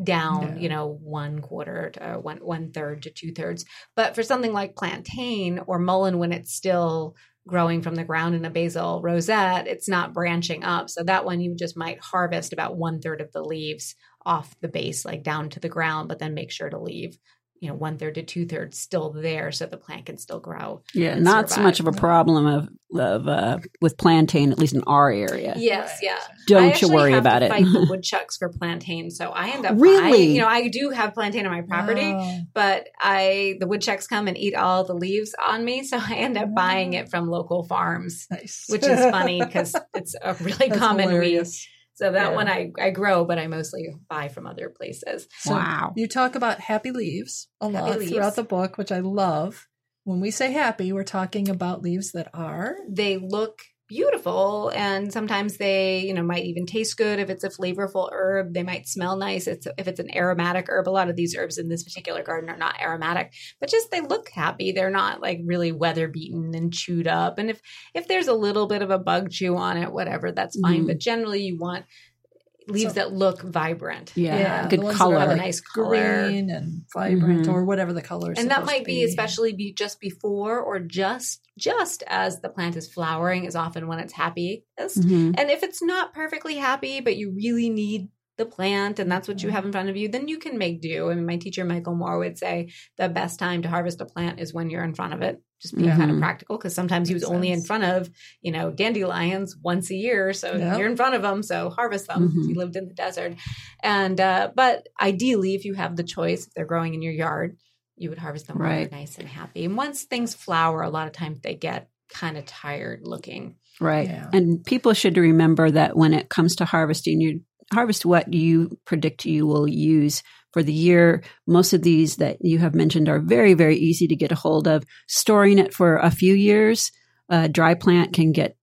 down 0.02 0.42
Yeah. 0.56 0.62
you 0.64 0.70
know 0.70 0.88
one 0.88 1.40
quarter 1.40 1.92
to 1.92 2.20
one 2.22 2.38
one 2.38 2.72
third 2.72 3.04
to 3.04 3.10
two 3.12 3.32
thirds 3.34 3.66
but 3.96 4.16
for 4.16 4.24
something 4.24 4.54
like 4.54 4.76
plantain 4.76 5.60
or 5.68 5.78
mullein 5.80 6.18
when 6.18 6.32
it's 6.32 6.54
still 6.54 7.16
growing 7.48 7.82
from 7.82 7.96
the 7.96 8.04
ground 8.04 8.34
in 8.36 8.46
a 8.46 8.50
basal 8.50 9.02
rosette 9.02 9.68
it's 9.68 9.90
not 9.90 10.14
branching 10.14 10.64
up 10.64 10.90
so 10.90 11.04
that 11.04 11.26
one 11.26 11.40
you 11.42 11.56
just 11.56 11.76
might 11.78 12.00
harvest 12.02 12.54
about 12.54 12.78
one 12.78 13.00
third 13.02 13.20
of 13.22 13.32
the 13.34 13.44
leaves 13.44 13.96
off 14.26 14.56
the 14.62 14.68
base 14.68 15.04
like 15.06 15.24
down 15.24 15.50
to 15.50 15.60
the 15.60 15.70
ground 15.70 16.08
but 16.08 16.20
then 16.20 16.34
make 16.34 16.52
sure 16.52 16.70
to 16.70 16.80
leave 16.80 17.18
you 17.62 17.70
know 17.70 17.76
one 17.76 17.98
third 17.98 18.16
to 18.16 18.24
two 18.24 18.46
thirds 18.46 18.78
still 18.78 19.12
there 19.12 19.52
so 19.52 19.66
the 19.68 19.78
plant 19.78 20.08
can 20.08 20.18
still 20.18 20.40
grow 20.40 20.82
Yeah, 20.94 21.12
and 21.12 21.24
not 21.24 21.50
so 21.50 21.62
much 21.62 21.80
of 21.80 21.88
a 21.88 21.92
problem 21.94 22.46
of 22.48 22.68
of 22.94 23.26
uh, 23.26 23.60
with 23.80 23.96
plantain, 23.98 24.52
at 24.52 24.60
least 24.60 24.74
in 24.74 24.84
our 24.86 25.10
area. 25.10 25.54
yes 25.58 25.90
Right. 25.92 26.00
yeah 26.04 26.18
Don't 26.48 26.82
you 26.82 26.90
worry 26.92 27.12
have 27.14 27.22
about 27.24 27.40
to 27.40 27.46
it. 27.46 27.50
Fight 27.50 27.64
the 27.64 27.88
woodchucks 27.90 28.36
for 28.36 28.50
plantain, 28.50 29.10
so 29.12 29.30
I 29.30 29.52
end 29.52 29.66
up 29.66 29.76
Really? 29.80 30.12
buying- 30.12 30.32
you 30.32 30.42
know, 30.42 30.48
I 30.48 30.68
do 30.68 30.90
have 30.90 31.14
plantain 31.14 31.46
on 31.46 31.54
my 31.54 31.62
property, 31.62 32.12
Wow. 32.14 32.40
but 32.54 32.90
I 33.00 33.56
the 33.62 33.68
woodchucks 33.68 34.08
come 34.08 34.28
and 34.28 34.38
eat 34.38 34.56
all 34.56 34.84
the 34.84 34.94
leaves 34.96 35.34
on 35.42 35.64
me, 35.64 35.84
so 35.84 35.98
I 36.06 36.16
end 36.16 36.38
up 36.38 36.54
buying 36.54 36.92
it 36.94 37.10
from 37.10 37.30
local 37.30 37.64
farms, 37.64 38.28
Nice. 38.30 38.66
which 38.68 38.84
is 38.86 39.00
funny 39.12 39.40
because 39.46 39.74
it's 39.94 40.16
a 40.22 40.34
really 40.42 40.68
That's 40.68 40.78
common 40.80 41.18
weed. 41.18 41.46
Hilarious. 42.02 42.10
So 42.10 42.12
that 42.12 42.32
Yeah. 42.32 42.36
one 42.36 42.48
I, 42.48 42.72
I 42.88 42.90
grow, 42.92 43.26
but 43.26 43.38
I 43.38 43.48
mostly 43.48 43.90
buy 44.10 44.28
from 44.28 44.48
other 44.48 44.70
places. 44.70 45.28
So 45.40 45.52
wow. 45.52 45.94
You 45.96 46.08
talk 46.08 46.36
about 46.36 46.60
happy 46.60 46.92
leaves 46.92 47.48
a 47.62 47.66
Happy 47.70 47.76
lot 47.76 48.00
leaves. 48.00 48.12
throughout 48.12 48.36
the 48.36 48.44
book, 48.44 48.78
which 48.78 48.92
I 48.92 49.00
love. 49.00 49.68
When 50.04 50.20
we 50.20 50.32
say 50.32 50.52
happy, 50.52 50.92
we're 50.92 51.04
talking 51.04 51.48
about 51.48 51.84
leaves 51.84 52.12
that 52.14 52.30
are 52.34 52.76
They 52.90 53.18
look 53.18 53.62
beautiful 53.92 54.72
and 54.74 55.12
sometimes 55.12 55.58
they 55.58 56.00
you 56.00 56.14
know 56.14 56.24
might 56.24 56.46
even 56.46 56.66
taste 56.66 56.96
good. 56.96 57.20
If 57.20 57.30
it's 57.30 57.44
a 57.44 57.50
flavorful 57.50 58.10
herb 58.14 58.54
they 58.54 58.64
might 58.64 58.88
smell 58.88 59.18
nice. 59.18 59.48
It's, 59.48 59.68
if 59.78 59.86
it's 59.86 60.00
an 60.00 60.16
aromatic 60.16 60.68
herb 60.70 60.88
a 60.88 60.90
lot 60.90 61.10
of 61.10 61.18
these 61.18 61.36
herbs 61.36 61.58
in 61.58 61.68
this 61.68 61.84
particular 61.84 62.24
garden 62.24 62.50
are 62.50 62.56
not 62.58 62.80
aromatic 62.82 63.34
but 63.60 63.70
just 63.70 63.92
they 63.92 64.00
look 64.00 64.30
happy. 64.30 64.72
They're 64.72 64.90
not 64.90 65.20
like 65.22 65.42
really 65.44 65.74
weather 65.74 66.08
beaten 66.08 66.56
and 66.56 66.74
chewed 66.74 67.06
up. 67.08 67.38
And 67.38 67.50
if 67.50 67.60
if 67.94 68.08
there's 68.08 68.30
a 68.30 68.34
little 68.34 68.68
bit 68.68 68.82
of 68.82 68.92
a 68.92 68.98
bug 68.98 69.30
chew 69.30 69.58
on 69.58 69.76
it 69.76 69.92
whatever 69.92 70.32
that's 70.32 70.58
fine. 70.62 70.84
Mhm. 70.84 70.88
but 70.88 71.00
generally 71.00 71.44
you 71.44 71.58
want 71.58 71.84
leaves 72.72 72.94
So- 72.94 73.00
that 73.00 73.14
look 73.14 73.42
vibrant 73.42 74.12
Yeah, 74.16 74.38
Yeah, 74.40 74.68
good 74.70 74.82
the 74.82 74.94
color. 74.94 75.20
have 75.20 75.30
a 75.30 75.36
nice 75.36 75.60
color 75.62 76.28
green 76.28 76.50
and 76.50 76.84
vibrant 76.94 77.46
Mhm. 77.48 77.54
or 77.54 77.66
whatever 77.66 77.94
the 77.94 78.02
color 78.02 78.32
is. 78.32 78.40
and 78.40 78.50
that 78.52 78.66
might 78.66 78.80
to 78.80 78.86
be 78.86 79.04
especially 79.04 79.54
be 79.54 79.74
just 79.74 80.00
before 80.00 80.60
or 80.60 80.80
just 80.80 81.42
just 81.58 82.04
as 82.08 82.40
the 82.42 82.50
plant 82.50 82.76
is 82.76 82.92
flowering 82.92 83.44
is 83.46 83.56
often 83.56 83.88
when 83.88 84.00
it's 84.00 84.14
happiest 84.14 84.64
Mhm. 84.98 85.36
and 85.38 85.52
if 85.52 85.64
it's 85.64 85.82
not 85.84 86.14
perfectly 86.14 86.56
happy 86.56 87.00
but 87.02 87.18
you 87.18 87.32
really 87.32 87.70
need 87.70 88.08
the 88.42 88.46
plant 88.58 88.98
and 89.00 89.12
that's 89.12 89.28
what 89.28 89.42
you 89.44 89.50
have 89.50 89.66
in 89.66 89.72
front 89.72 89.90
of 89.90 89.96
you 89.96 90.08
then 90.10 90.28
you 90.28 90.38
can 90.40 90.58
make 90.58 90.82
do 90.82 91.10
i 91.12 91.14
mean 91.16 91.26
my 91.26 91.38
teacher 91.38 91.64
michael 91.64 91.96
moore 92.02 92.18
would 92.20 92.38
say 92.46 92.56
the 92.98 93.08
best 93.08 93.38
time 93.40 93.62
to 93.62 93.70
harvest 93.70 94.02
a 94.02 94.06
plant 94.06 94.40
is 94.40 94.54
when 94.54 94.70
you're 94.72 94.84
in 94.84 94.96
front 94.96 95.14
of 95.14 95.22
it 95.22 95.42
just 95.62 95.76
being 95.78 95.92
kind 95.92 96.10
of 96.10 96.18
Mhm. 96.18 96.22
practical 96.22 96.58
because 96.58 96.74
sometimes 96.74 97.08
he 97.08 97.14
was 97.14 97.22
Makes 97.24 97.32
only 97.36 97.52
in 97.52 97.64
front 97.64 97.84
of 97.84 98.10
you 98.42 98.52
know 98.52 98.72
dandelions 98.72 99.56
once 99.72 99.92
a 99.92 99.96
year 99.96 100.34
so 100.34 100.48
Yep. 100.56 100.78
you're 100.78 100.88
in 100.90 100.96
front 100.96 101.14
of 101.16 101.22
them 101.22 101.44
so 101.44 101.70
harvest 101.70 102.08
them 102.08 102.30
Mhm. 102.30 102.48
he 102.48 102.54
lived 102.56 102.76
in 102.76 102.88
the 102.88 102.96
desert 102.96 103.36
and 103.84 104.20
uh, 104.20 104.52
but 104.56 104.88
ideally 105.00 105.54
if 105.54 105.64
you 105.66 105.74
have 105.76 105.96
the 105.96 106.04
choice 106.04 106.48
if 106.48 106.54
they're 106.54 106.66
growing 106.74 106.94
in 106.96 107.02
your 107.04 107.14
yard 107.14 107.58
you 107.96 108.10
would 108.10 108.18
harvest 108.18 108.48
them 108.48 108.58
when 108.58 108.68
Right. 108.68 108.90
they're 108.90 109.00
nice 109.00 109.20
and 109.20 109.28
happy 109.28 109.66
and 109.66 109.78
once 109.78 110.04
things 110.04 110.34
flower 110.34 110.82
a 110.82 110.90
lot 110.90 111.06
of 111.08 111.14
times 111.14 111.40
they 111.42 111.54
get 111.54 111.90
kind 112.10 112.38
of 112.38 112.46
tired 112.46 113.02
looking 113.04 113.56
Right. 113.80 114.10
Yeah. 114.10 114.30
And 114.32 114.64
people 114.64 114.94
should 114.94 115.18
remember 115.18 115.72
that 115.72 115.96
when 115.98 116.14
it 116.14 116.30
comes 116.30 116.56
to 116.58 116.66
harvesting, 116.66 117.20
you 117.20 117.42
harvest 117.72 118.06
what 118.06 118.34
you 118.34 118.78
predict 118.86 119.26
you 119.26 119.48
will 119.48 119.68
use 119.68 120.24
for 120.54 120.64
the 120.64 120.74
year. 120.74 121.24
Most 121.48 121.74
of 121.74 121.82
these 121.82 122.18
that 122.18 122.38
you 122.42 122.60
have 122.60 122.76
mentioned 122.76 123.08
are 123.08 123.20
very, 123.20 123.54
very 123.54 123.78
easy 123.78 124.08
to 124.08 124.16
get 124.16 124.32
a 124.32 124.36
hold 124.36 124.68
of. 124.68 124.84
Storing 125.08 125.60
it 125.60 125.74
for 125.74 125.98
a 125.98 126.12
few 126.12 126.34
years, 126.34 126.92
a 127.30 127.48
dry 127.48 127.74
plant 127.74 128.14
can 128.14 128.32
get, 128.32 128.58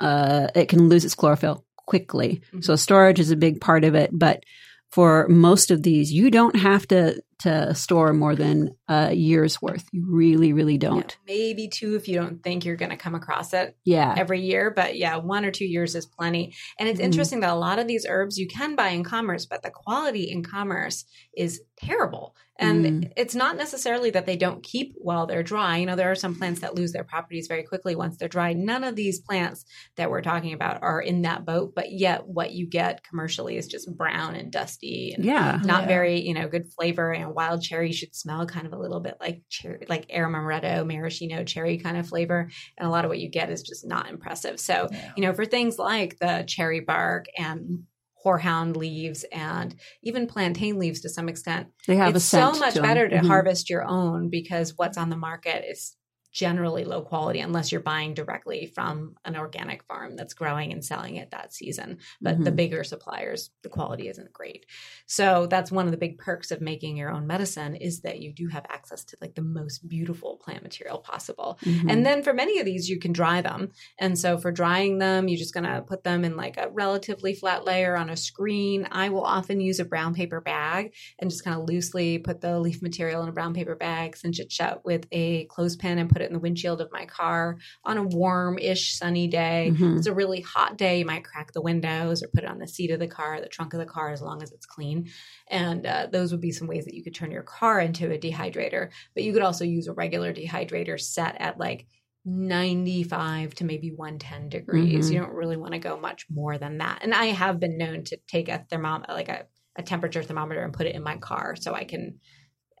uh, 0.00 0.48
it 0.54 0.68
can 0.68 0.88
lose 0.88 1.04
its 1.04 1.14
chlorophyll 1.14 1.64
quickly. 1.86 2.40
Mhm. 2.52 2.64
So 2.64 2.76
storage 2.76 3.20
is 3.20 3.30
a 3.30 3.36
big 3.36 3.60
part 3.60 3.84
of 3.84 3.94
it. 3.94 4.10
But 4.12 4.42
for 4.90 5.28
most 5.28 5.70
of 5.70 5.82
these, 5.82 6.12
you 6.12 6.30
don't 6.30 6.56
have 6.56 6.86
to 6.88 7.20
to 7.40 7.74
store 7.74 8.12
more 8.12 8.34
than 8.34 8.70
a 8.88 9.12
year's 9.12 9.60
worth. 9.60 9.84
You 9.92 10.04
really, 10.08 10.52
really 10.52 10.78
don't. 10.78 11.16
maybe 11.26 11.68
two 11.68 11.94
if 11.96 12.08
you 12.08 12.14
don't 12.16 12.42
think 12.42 12.64
you're 12.64 12.76
going 12.76 12.90
to 12.90 12.96
come 12.96 13.14
across 13.14 13.52
it 13.52 13.76
Yeah. 13.84 14.14
every 14.16 14.40
year 14.40 14.70
but 14.74 14.96
yeah 14.96 15.16
one 15.16 15.44
or 15.44 15.50
two 15.50 15.64
years 15.66 15.94
is 15.94 16.06
plenty 16.06 16.54
and 16.78 16.88
it's 16.88 17.00
Mhm. 17.00 17.04
interesting 17.04 17.40
that 17.40 17.50
a 17.50 17.54
lot 17.54 17.78
of 17.78 17.86
these 17.86 18.06
herbs 18.08 18.38
you 18.38 18.46
can 18.46 18.74
buy 18.76 18.88
in 18.88 19.02
commerce 19.04 19.44
but 19.46 19.62
the 19.62 19.70
quality 19.70 20.30
in 20.30 20.42
commerce 20.42 21.04
is 21.36 21.60
terrible 21.76 22.34
and 22.58 22.86
Mm. 22.86 23.12
it's 23.18 23.34
not 23.34 23.56
necessarily 23.58 24.08
that 24.10 24.24
they 24.24 24.36
don't 24.36 24.62
keep 24.62 24.94
while 24.96 25.26
they're 25.26 25.42
dry 25.42 25.76
you 25.76 25.84
know 25.86 25.96
there 25.96 26.10
are 26.10 26.14
some 26.14 26.34
plants 26.34 26.60
that 26.60 26.74
lose 26.74 26.92
their 26.92 27.04
properties 27.04 27.48
very 27.48 27.62
quickly 27.64 27.94
once 27.94 28.16
they're 28.16 28.28
dry 28.28 28.52
none 28.54 28.82
of 28.84 28.96
these 28.96 29.20
plants 29.20 29.64
that 29.96 30.10
we're 30.10 30.22
talking 30.22 30.54
about 30.54 30.82
are 30.82 31.00
in 31.00 31.22
that 31.22 31.44
boat 31.44 31.74
but 31.74 31.90
yet 31.92 32.26
what 32.26 32.52
you 32.52 32.66
get 32.66 33.02
commercially 33.04 33.56
is 33.58 33.66
just 33.66 33.94
brown 33.96 34.34
and 34.34 34.50
dusty 34.52 35.12
and 35.14 35.24
Yeah. 35.24 35.60
not 35.64 35.82
Yeah. 35.82 35.88
very 35.88 36.20
you 36.20 36.32
know 36.34 36.48
good 36.48 36.66
flavor 36.72 37.12
and 37.12 37.25
wild 37.34 37.62
cherry 37.62 37.92
should 37.92 38.14
smell 38.14 38.46
kind 38.46 38.66
of 38.66 38.72
a 38.72 38.78
little 38.78 39.00
bit 39.00 39.16
like 39.20 39.42
cherry 39.48 39.84
like 39.88 40.08
amaretto 40.08 40.86
maraschino 40.86 41.44
cherry 41.44 41.78
kind 41.78 41.96
of 41.96 42.06
flavor 42.08 42.48
and 42.78 42.86
a 42.86 42.90
lot 42.90 43.04
of 43.04 43.08
what 43.08 43.18
you 43.18 43.28
get 43.28 43.50
is 43.50 43.62
just 43.62 43.86
not 43.86 44.08
impressive 44.10 44.58
so 44.60 44.88
Yeah. 44.90 45.12
you 45.16 45.22
know 45.22 45.32
for 45.32 45.44
things 45.44 45.78
like 45.78 46.18
the 46.18 46.44
cherry 46.46 46.80
bark 46.80 47.26
and 47.38 47.84
horehound 48.24 48.76
leaves 48.76 49.24
and 49.30 49.74
even 50.02 50.26
plantain 50.26 50.78
leaves 50.78 51.00
to 51.02 51.08
some 51.08 51.28
extent 51.28 51.68
They 51.86 51.96
have 51.96 52.16
it's 52.16 52.24
so 52.24 52.50
much 52.52 52.74
better 52.74 53.08
to 53.08 53.16
Mhm. 53.18 53.26
harvest 53.26 53.70
your 53.70 53.84
own 53.84 54.30
because 54.30 54.72
what's 54.76 54.98
on 54.98 55.10
the 55.10 55.16
market 55.16 55.64
is 55.70 55.96
generally 56.36 56.84
low 56.84 57.00
quality 57.00 57.40
unless 57.40 57.72
you're 57.72 57.80
buying 57.80 58.12
directly 58.12 58.66
from 58.74 59.16
an 59.24 59.36
organic 59.38 59.82
farm 59.84 60.16
that's 60.16 60.34
growing 60.34 60.70
and 60.70 60.84
selling 60.84 61.16
it 61.16 61.30
that 61.30 61.50
season 61.54 61.96
but 62.20 62.36
the 62.44 62.50
Mhm. 62.52 62.56
bigger 62.56 62.84
suppliers 62.84 63.50
the 63.62 63.70
quality 63.70 64.06
isn't 64.06 64.30
great 64.34 64.66
so 65.06 65.46
that's 65.46 65.72
one 65.72 65.86
of 65.86 65.92
the 65.92 65.96
big 65.96 66.18
perks 66.18 66.50
of 66.50 66.60
making 66.60 66.98
your 66.98 67.10
own 67.10 67.26
medicine 67.26 67.74
is 67.74 68.00
that 68.02 68.20
you 68.20 68.34
do 68.34 68.48
have 68.48 68.66
access 68.68 69.02
to 69.04 69.16
like 69.22 69.34
the 69.34 69.40
most 69.40 69.88
beautiful 69.88 70.36
plant 70.36 70.62
material 70.62 70.98
possible 70.98 71.58
Mhm. 71.62 71.90
and 71.90 72.04
then 72.04 72.22
for 72.22 72.34
many 72.34 72.58
of 72.58 72.66
these, 72.66 72.90
you 72.90 72.98
can 72.98 73.12
dry 73.12 73.40
them. 73.40 73.70
And 73.98 74.18
so 74.18 74.36
for 74.36 74.52
drying 74.52 74.98
them, 74.98 75.28
you're 75.28 75.38
just 75.38 75.54
going 75.54 75.64
to 75.64 75.80
put 75.80 76.04
them 76.04 76.22
in 76.24 76.36
like 76.36 76.58
a 76.58 76.68
relatively 76.68 77.32
flat 77.34 77.64
layer 77.64 77.96
on 77.96 78.10
a 78.10 78.16
screen. 78.16 78.86
I 78.90 79.08
will 79.08 79.24
often 79.24 79.60
use 79.60 79.80
a 79.80 79.84
brown 79.86 80.12
paper 80.14 80.40
bag 80.42 80.92
and 81.18 81.30
just 81.30 81.44
kind 81.44 81.58
of 81.58 81.66
loosely 81.68 82.18
put 82.18 82.40
the 82.42 82.58
leaf 82.60 82.82
material 82.82 83.22
in 83.22 83.28
a 83.28 83.32
brown 83.32 83.54
paper 83.54 83.74
bag, 83.76 84.16
cinch 84.16 84.38
it 84.40 84.52
shut 84.52 84.84
with 84.84 85.06
a 85.12 85.44
clothespin 85.46 85.98
and 85.98 86.10
put 86.10 86.20
it 86.22 86.25
in 86.26 86.32
the 86.32 86.38
windshield 86.38 86.80
of 86.80 86.90
my 86.92 87.06
car 87.06 87.58
on 87.84 87.96
a 87.98 88.02
warm 88.02 88.58
ish 88.58 88.96
sunny 88.96 89.28
day. 89.28 89.72
Mhm. 89.74 89.98
It's 89.98 90.06
a 90.06 90.14
really 90.14 90.40
hot 90.40 90.76
day. 90.76 90.98
You 91.00 91.04
might 91.06 91.24
crack 91.24 91.52
the 91.52 91.62
windows 91.62 92.22
or 92.22 92.28
put 92.28 92.44
it 92.44 92.50
on 92.50 92.58
the 92.58 92.68
seat 92.68 92.90
of 92.90 93.00
the 93.00 93.06
car, 93.08 93.40
the 93.40 93.48
trunk 93.48 93.74
of 93.74 93.80
the 93.80 93.86
car, 93.86 94.10
as 94.12 94.22
long 94.22 94.42
as 94.42 94.52
it's 94.52 94.66
clean. 94.66 95.08
And 95.48 95.86
uh, 95.86 96.08
those 96.10 96.32
would 96.32 96.40
be 96.40 96.52
some 96.52 96.68
ways 96.68 96.84
that 96.84 96.94
you 96.94 97.02
could 97.04 97.14
turn 97.14 97.30
your 97.30 97.42
car 97.42 97.80
into 97.80 98.12
a 98.12 98.18
dehydrator. 98.18 98.90
But 99.14 99.24
you 99.24 99.32
could 99.32 99.42
also 99.42 99.64
use 99.64 99.86
a 99.86 99.92
regular 99.92 100.32
dehydrator 100.32 101.00
set 101.00 101.40
at 101.40 101.58
like 101.58 101.86
95 102.24 103.54
to 103.54 103.64
maybe 103.64 103.90
110 103.90 104.48
degrees. 104.48 105.08
Mhm. 105.08 105.12
You 105.14 105.20
don't 105.20 105.32
really 105.32 105.56
want 105.56 105.72
to 105.72 105.78
go 105.78 105.98
much 105.98 106.26
more 106.30 106.58
than 106.58 106.78
that. 106.78 107.00
And 107.02 107.14
I 107.14 107.26
have 107.26 107.60
been 107.60 107.78
known 107.78 108.04
to 108.04 108.18
take 108.28 108.48
a 108.48 108.66
thermometer, 108.70 109.12
like 109.12 109.28
a, 109.28 109.46
a 109.76 109.82
temperature 109.82 110.22
thermometer, 110.22 110.62
and 110.62 110.72
put 110.72 110.86
it 110.86 110.94
in 110.94 111.02
my 111.02 111.16
car 111.18 111.56
so 111.56 111.74
I 111.74 111.84
can 111.84 112.18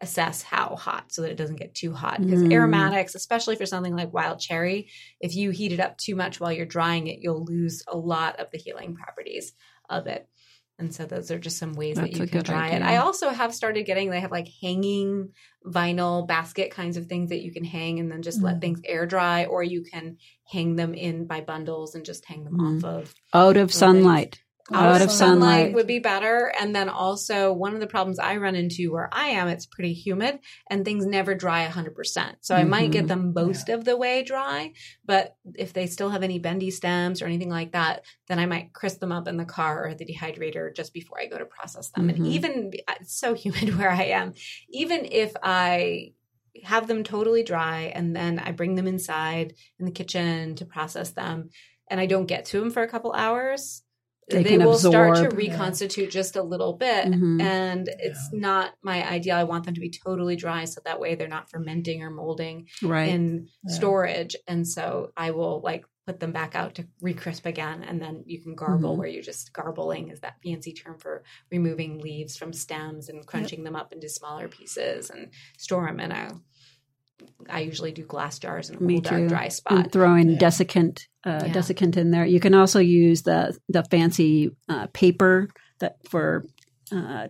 assess 0.02 0.42
how 0.42 0.76
hot 0.76 1.10
so 1.12 1.22
that 1.22 1.30
it 1.30 1.36
doesn't 1.36 1.56
get 1.56 1.74
too 1.74 1.92
hot. 1.92 2.20
Because 2.20 2.42
Mm. 2.42 2.52
aromatics, 2.52 3.14
especially 3.14 3.56
for 3.56 3.64
something 3.66 3.96
like 3.96 4.12
wild 4.12 4.38
cherry, 4.38 4.90
if 5.20 5.34
you 5.34 5.50
heat 5.50 5.72
it 5.72 5.80
up 5.80 5.96
too 5.96 6.14
much 6.14 6.38
while 6.38 6.52
you're 6.52 6.66
drying 6.66 7.06
it, 7.06 7.20
you'll 7.20 7.44
lose 7.44 7.82
a 7.88 7.96
lot 7.96 8.38
of 8.38 8.50
the 8.50 8.58
healing 8.58 8.94
properties 8.94 9.52
of 9.88 10.06
it. 10.06 10.28
And 10.78 10.94
so 10.94 11.06
those 11.06 11.30
are 11.30 11.38
just 11.38 11.56
some 11.56 11.72
ways 11.72 11.96
That's 11.96 12.10
that 12.10 12.18
you 12.20 12.26
can 12.26 12.42
dry 12.42 12.68
it. 12.68 12.82
idea. 12.82 12.86
I 12.86 12.96
also 12.98 13.30
have 13.30 13.54
started 13.54 13.86
getting 13.86 14.10
they 14.10 14.20
have 14.20 14.30
like 14.30 14.48
hanging 14.60 15.32
vinyl 15.64 16.28
basket 16.28 16.70
kinds 16.70 16.98
of 16.98 17.06
things 17.06 17.30
that 17.30 17.40
you 17.42 17.50
can 17.50 17.64
hang 17.64 17.98
and 17.98 18.12
then 18.12 18.20
just 18.20 18.42
let 18.42 18.56
Mm. 18.56 18.60
things 18.60 18.80
air 18.84 19.06
dry 19.06 19.46
or 19.46 19.62
you 19.62 19.82
can 19.82 20.18
hang 20.52 20.76
them 20.76 20.92
in 20.92 21.26
by 21.26 21.40
bundles 21.40 21.94
and 21.94 22.04
just 22.04 22.26
hang 22.26 22.44
them 22.44 22.58
Mm. 22.58 22.76
off 22.78 22.84
of 22.84 23.14
out 23.32 23.56
of 23.56 23.72
sunlight. 23.72 24.42
Out, 24.72 25.00
of 25.02 25.10
sunlight 25.10 25.38
sunlight. 25.40 25.74
would 25.74 25.86
be 25.86 25.98
better. 25.98 26.52
And 26.60 26.74
then 26.74 26.88
also 26.88 27.52
one 27.52 27.74
of 27.74 27.80
the 27.80 27.86
problems 27.86 28.18
I 28.18 28.36
run 28.36 28.54
into 28.54 28.92
where 28.92 29.08
I 29.12 29.28
am, 29.28 29.48
it's 29.48 29.66
pretty 29.66 29.92
humid 29.92 30.40
and 30.68 30.84
things 30.84 31.06
never 31.06 31.34
dry 31.34 31.64
100%. 31.64 32.38
So 32.40 32.54
I 32.54 32.64
might 32.64 32.90
get 32.92 33.04
Mhm. 33.04 33.08
them 33.08 33.32
most 33.34 33.68
of 33.68 33.84
the 33.84 33.96
way 33.96 34.22
dry, 34.22 34.72
but 35.04 35.36
if 35.54 35.72
they 35.72 35.86
still 35.86 36.10
have 36.10 36.22
any 36.22 36.38
bendy 36.38 36.70
stems 36.70 37.22
or 37.22 37.26
anything 37.26 37.50
like 37.50 37.72
that, 37.72 38.04
then 38.28 38.38
I 38.38 38.46
might 38.46 38.72
crisp 38.72 39.00
them 39.00 39.12
up 39.12 39.28
in 39.28 39.36
the 39.36 39.44
car 39.44 39.86
or 39.86 39.94
the 39.94 40.04
dehydrator 40.04 40.74
just 40.74 40.92
before 40.92 41.20
I 41.20 41.26
go 41.26 41.38
to 41.38 41.46
process 41.46 41.90
them. 41.90 42.08
And 42.08 42.18
Mhm. 42.18 42.26
even 42.26 42.70
it's 42.88 43.16
so 43.18 43.34
humid 43.44 43.78
where 43.78 43.90
I 43.90 44.04
am, 44.04 44.34
even 44.70 45.04
if 45.04 45.32
I 45.42 46.12
have 46.64 46.86
them 46.88 47.04
totally 47.04 47.42
dry 47.42 47.92
and 47.94 48.16
then 48.16 48.38
I 48.38 48.50
bring 48.52 48.74
them 48.74 48.86
inside 48.86 49.54
in 49.78 49.84
the 49.84 49.92
kitchen 49.92 50.54
to 50.56 50.64
process 50.64 51.10
them 51.10 51.50
and 51.90 52.00
I 52.00 52.06
don't 52.06 52.26
get 52.26 52.46
to 52.46 52.58
them 52.60 52.70
for 52.70 52.82
a 52.82 52.88
couple 52.88 53.12
hours, 53.12 53.82
They 54.28 54.42
they, 54.42 54.50
can 54.56 54.64
will 54.64 54.76
start 54.76 55.16
to 55.16 55.24
absorb. 55.26 55.38
reconstitute 55.38 56.10
just 56.10 56.34
a 56.36 56.42
little 56.42 56.72
bit. 56.72 57.06
Mhm. 57.06 57.40
And 57.40 57.88
it's 58.00 58.32
not 58.32 58.74
my 58.82 59.08
ideal. 59.08 59.36
I 59.36 59.44
want 59.44 59.64
them 59.64 59.74
to 59.74 59.80
be 59.80 59.90
totally 59.90 60.34
dry 60.36 60.64
so 60.64 60.80
that 60.84 60.98
way 60.98 61.14
they're 61.14 61.28
not 61.28 61.48
fermenting 61.50 62.02
or 62.02 62.10
molding 62.10 62.66
Right. 62.82 63.08
in 63.08 63.48
Yeah. 63.68 63.74
storage. 63.74 64.34
And 64.48 64.66
so 64.66 65.12
I 65.16 65.30
will 65.30 65.60
like 65.62 65.84
put 66.06 66.18
them 66.20 66.32
back 66.32 66.54
out 66.54 66.74
to 66.76 66.86
recrisp 67.02 67.46
again. 67.46 67.82
And 67.84 68.00
then 68.00 68.22
you 68.26 68.40
can 68.40 68.54
garble 68.54 68.94
Mhm. 68.94 68.98
where 68.98 69.08
you're 69.08 69.22
just 69.22 69.52
garbling 69.52 70.08
is 70.10 70.20
that 70.20 70.40
fancy 70.42 70.72
term 70.72 70.98
for 70.98 71.22
removing 71.50 71.98
leaves 72.00 72.36
from 72.36 72.52
stems 72.52 73.08
and 73.08 73.26
crunching 73.26 73.64
them 73.64 73.74
up 73.76 73.92
into 73.92 74.08
smaller 74.08 74.46
pieces 74.48 75.10
and 75.10 75.30
store 75.58 75.86
them 75.86 75.98
in 76.00 76.12
a 76.12 76.30
I 77.48 77.60
usually 77.60 77.92
do 77.92 78.02
glass 78.04 78.38
jars 78.38 78.70
in 78.70 78.76
a 78.76 78.80
Me 78.82 78.94
cool, 78.94 79.02
dark, 79.02 79.16
too. 79.22 79.28
dry 79.28 79.44
and 79.44 79.52
spot. 79.52 79.92
throw 79.92 80.14
in 80.14 80.30
Yeah. 80.30 80.38
desiccant, 80.38 81.00
uh, 81.24 81.44
Yeah. 81.46 81.52
desiccant 81.52 81.96
in 81.96 82.10
there. 82.10 82.26
You 82.26 82.40
can 82.40 82.54
also 82.54 82.80
use 82.80 83.22
the 83.22 83.56
the 83.68 83.84
fancy 83.84 84.50
uh, 84.68 84.86
paper 84.92 85.48
that 85.80 85.96
for 86.08 86.44
uh, 86.92 87.28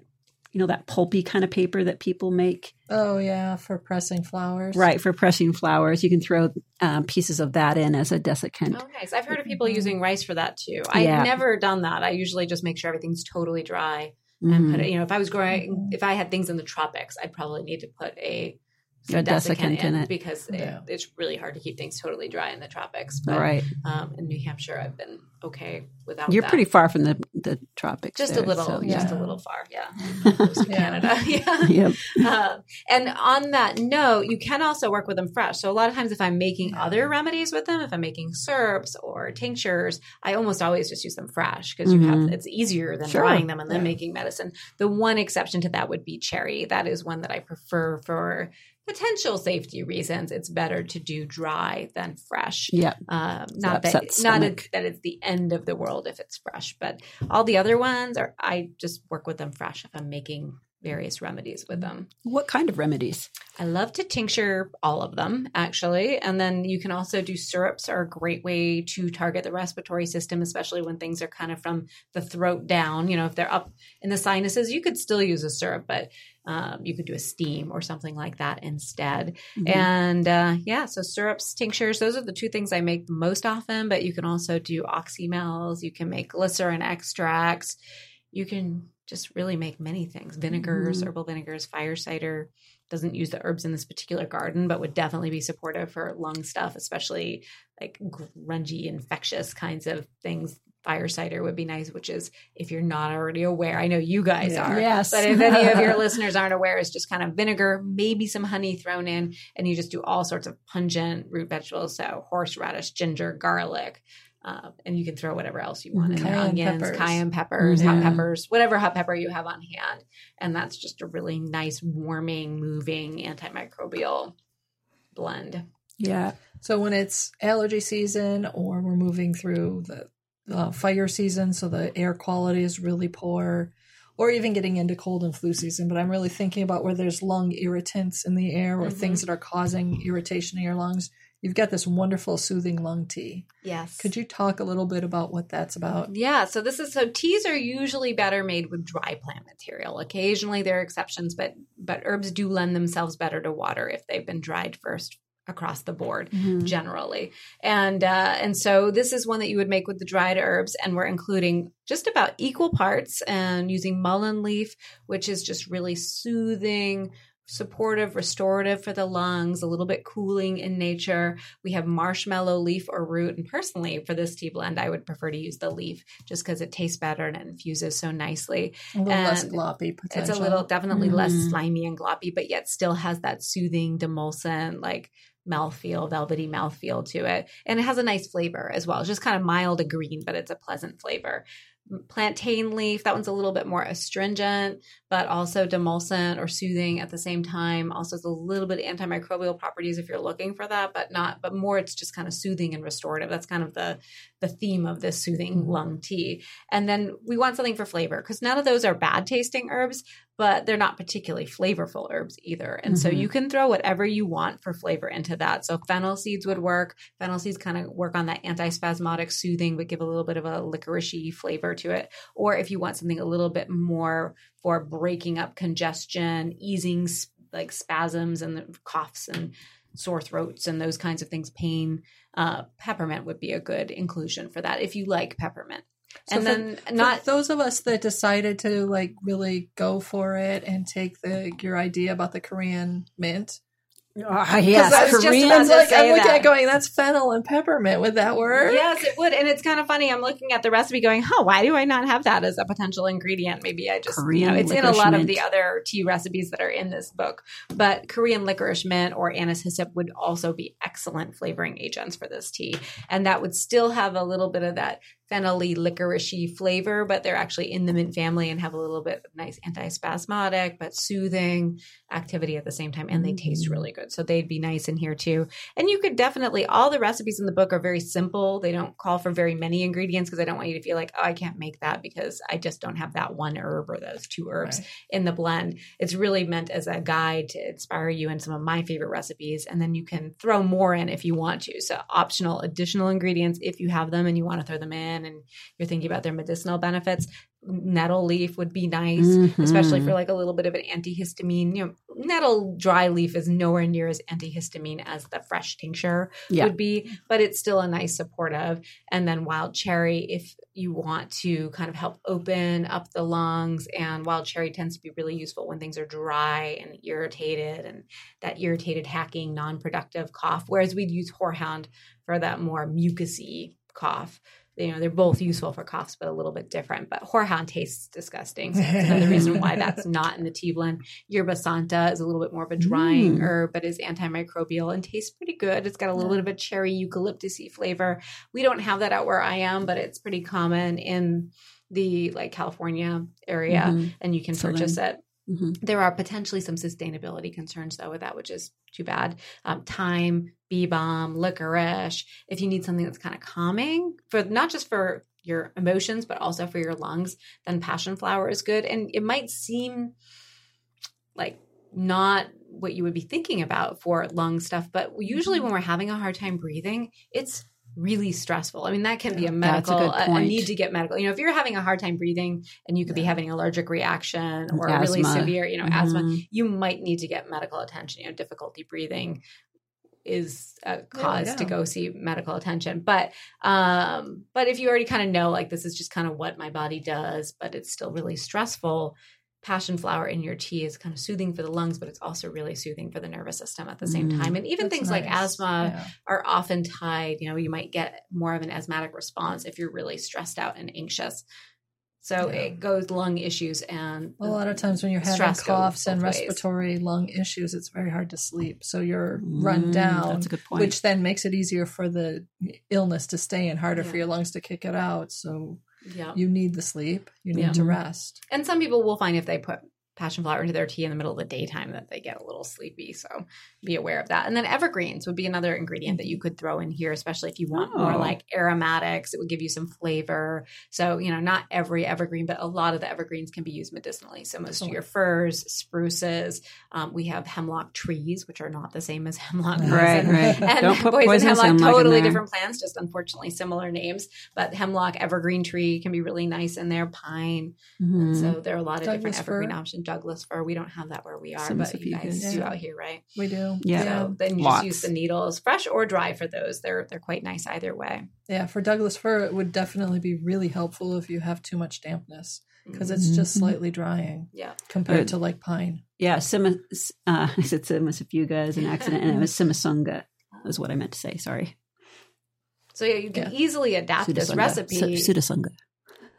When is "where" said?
136.84-136.94, 339.26-339.40, 451.24-451.38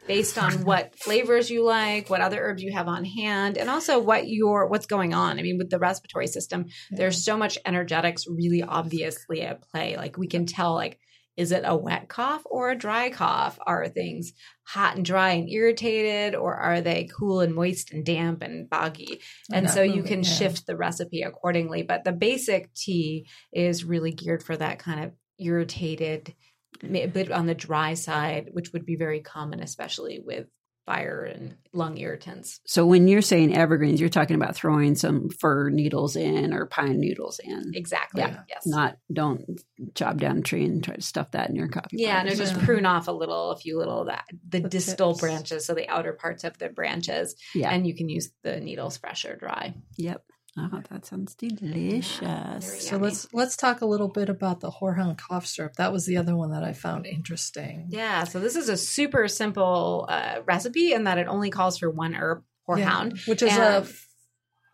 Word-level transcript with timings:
Based 0.08 0.38
on 0.38 0.64
what 0.64 0.98
flavors 0.98 1.50
you 1.50 1.64
like, 1.64 2.10
what 2.10 2.20
other 2.20 2.42
herbs 2.42 2.62
you 2.62 2.72
have 2.72 2.88
on 2.88 3.04
hand, 3.04 3.56
and 3.56 3.70
also 3.70 4.00
what 4.00 4.26
your 4.26 4.66
what's 4.66 4.86
going 4.86 5.14
on. 5.14 5.38
I 5.38 5.42
mean, 5.42 5.58
with 5.58 5.70
the 5.70 5.78
respiratory 5.78 6.26
system, 6.26 6.66
there's 6.90 7.24
so 7.24 7.36
much 7.36 7.58
energetics 7.64 8.26
really 8.26 8.62
obviously 8.62 9.42
at 9.42 9.62
play. 9.70 9.96
Like 9.96 10.18
we 10.18 10.26
can 10.26 10.46
tell 10.46 10.74
like 10.74 10.98
is 11.38 11.52
it 11.52 11.62
a 11.64 11.76
wet 11.76 12.08
cough 12.08 12.42
or 12.46 12.70
a 12.70 12.76
dry 12.76 13.10
cough? 13.10 13.60
Are 13.64 13.86
things 13.86 14.32
hot 14.64 14.96
and 14.96 15.04
dry 15.04 15.30
and 15.34 15.48
irritated 15.48 16.34
or 16.34 16.56
are 16.56 16.80
they 16.80 17.08
cool 17.16 17.40
and 17.40 17.54
moist 17.54 17.92
and 17.92 18.04
damp 18.04 18.42
and 18.42 18.68
boggy? 18.68 19.20
And 19.52 19.70
so 19.70 19.80
you 19.82 20.02
can 20.02 20.24
yeah. 20.24 20.30
shift 20.30 20.66
the 20.66 20.76
recipe 20.76 21.22
accordingly, 21.22 21.82
but 21.82 22.02
the 22.02 22.10
basic 22.10 22.74
tea 22.74 23.28
is 23.52 23.84
really 23.84 24.10
geared 24.10 24.42
for 24.42 24.56
that 24.56 24.80
kind 24.80 25.04
of 25.04 25.12
irritated 25.38 26.34
a 26.82 27.06
bit 27.06 27.30
on 27.30 27.46
the 27.46 27.54
dry 27.54 27.94
side, 27.94 28.50
which 28.52 28.72
would 28.72 28.86
be 28.86 28.96
very 28.96 29.20
common 29.20 29.60
especially 29.60 30.20
with 30.24 30.46
fire 30.86 31.22
and 31.22 31.54
lung 31.74 31.98
irritants. 31.98 32.60
So 32.66 32.86
when 32.86 33.08
you're 33.08 33.20
saying 33.20 33.54
evergreens, 33.54 34.00
you're 34.00 34.08
talking 34.08 34.36
about 34.36 34.54
throwing 34.56 34.94
some 34.94 35.28
fir 35.28 35.68
needles 35.68 36.16
in 36.16 36.54
or 36.54 36.64
pine 36.64 36.98
needles 36.98 37.40
in. 37.44 37.72
Exactly. 37.74 38.22
Yeah. 38.22 38.40
Yes. 38.48 38.66
Not 38.66 38.96
don't 39.12 39.60
chop 39.94 40.16
down 40.16 40.38
a 40.38 40.40
tree 40.40 40.64
and 40.64 40.82
try 40.82 40.94
to 40.94 41.02
stuff 41.02 41.32
that 41.32 41.50
in 41.50 41.56
your 41.56 41.68
coffee. 41.68 41.98
Yeah, 41.98 42.20
pot. 42.22 42.26
no, 42.30 42.34
just 42.34 42.56
Yeah. 42.56 42.64
prune 42.64 42.86
off 42.86 43.06
a 43.06 43.12
little, 43.12 43.50
a 43.50 43.58
few 43.58 43.76
little 43.76 44.06
that 44.06 44.24
the, 44.48 44.60
The 44.60 44.68
distal 44.70 45.12
tips. 45.12 45.20
branches, 45.20 45.66
so 45.66 45.74
the 45.74 45.88
outer 45.90 46.14
parts 46.14 46.42
of 46.44 46.56
the 46.56 46.70
branches, 46.70 47.34
yeah. 47.54 47.68
and 47.70 47.86
you 47.86 47.94
can 47.94 48.08
use 48.08 48.30
the 48.42 48.58
needles 48.58 48.96
fresh 48.96 49.26
or 49.26 49.36
dry. 49.36 49.74
Yep. 49.98 50.24
Oh, 50.60 50.82
that 50.90 51.06
sounds 51.06 51.34
delicious. 51.34 52.86
So 52.86 52.96
yummy. 52.96 53.04
let's 53.06 53.32
let's 53.32 53.56
talk 53.56 53.80
a 53.80 53.86
little 53.86 54.08
bit 54.08 54.28
about 54.28 54.60
the 54.60 54.70
horehound 54.70 55.18
cough 55.18 55.46
syrup. 55.46 55.74
That 55.76 55.92
was 55.92 56.06
the 56.06 56.16
other 56.16 56.36
one 56.36 56.50
that 56.50 56.64
I 56.64 56.72
found 56.72 57.06
interesting. 57.06 57.86
Yeah, 57.90 58.24
so 58.24 58.40
this 58.40 58.56
is 58.56 58.68
a 58.68 58.76
super 58.76 59.28
simple 59.28 60.06
uh, 60.08 60.40
recipe 60.46 60.92
in 60.92 61.04
that 61.04 61.18
it 61.18 61.28
only 61.28 61.50
calls 61.50 61.78
for 61.78 61.90
one 61.90 62.14
herb, 62.14 62.42
horehound. 62.68 63.12
Yeah, 63.16 63.22
which 63.26 63.42
is 63.42 63.56
a 63.56 63.86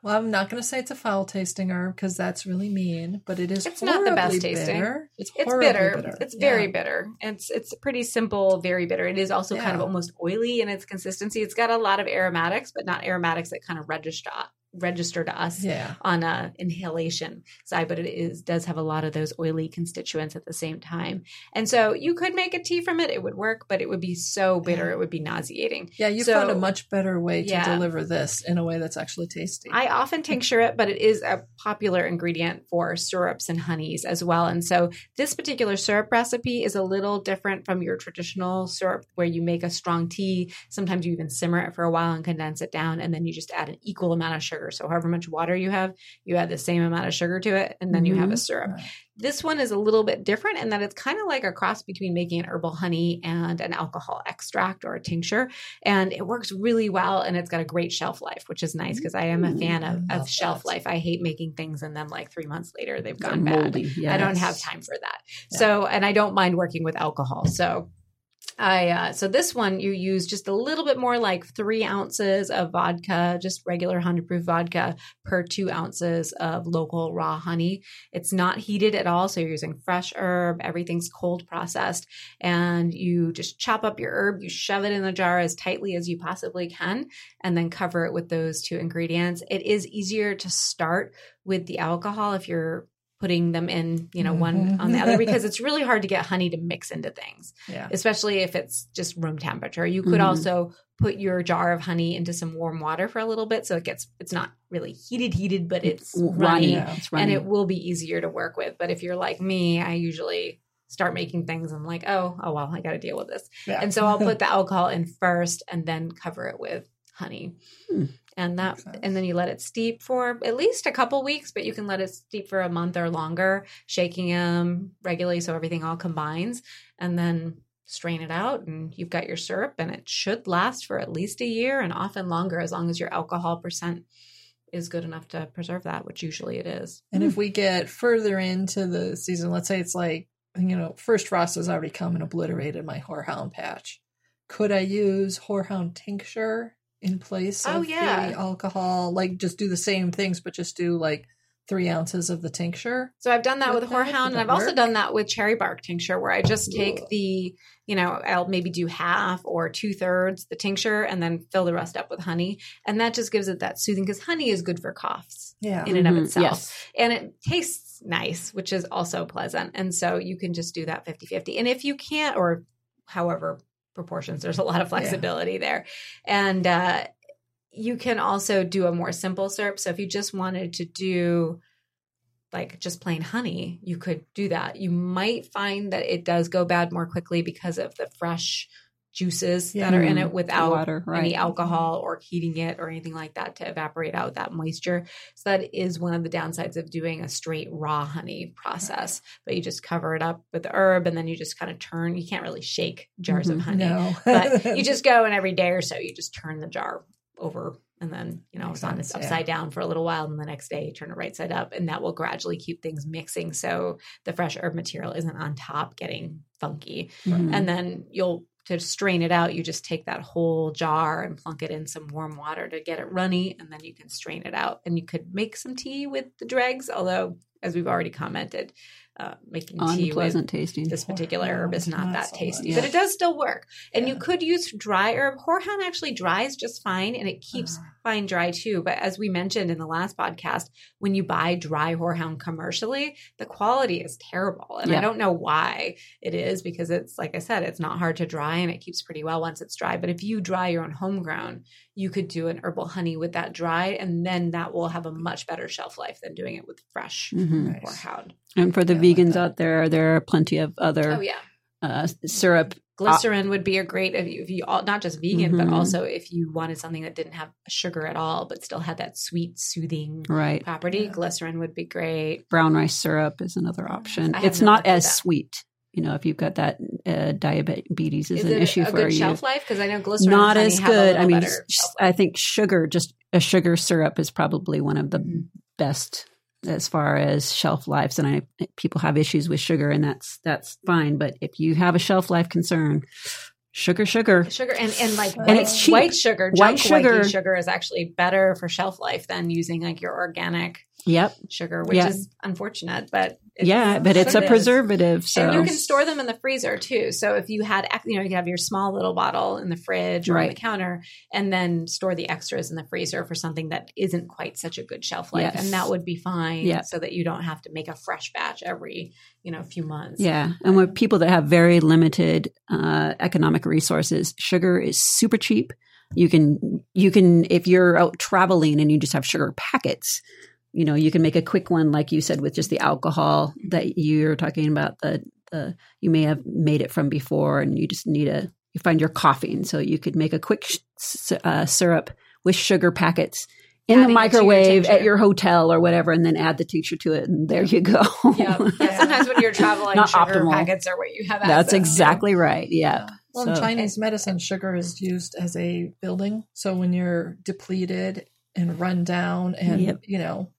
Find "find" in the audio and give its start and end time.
185.52-185.92, 338.82-339.00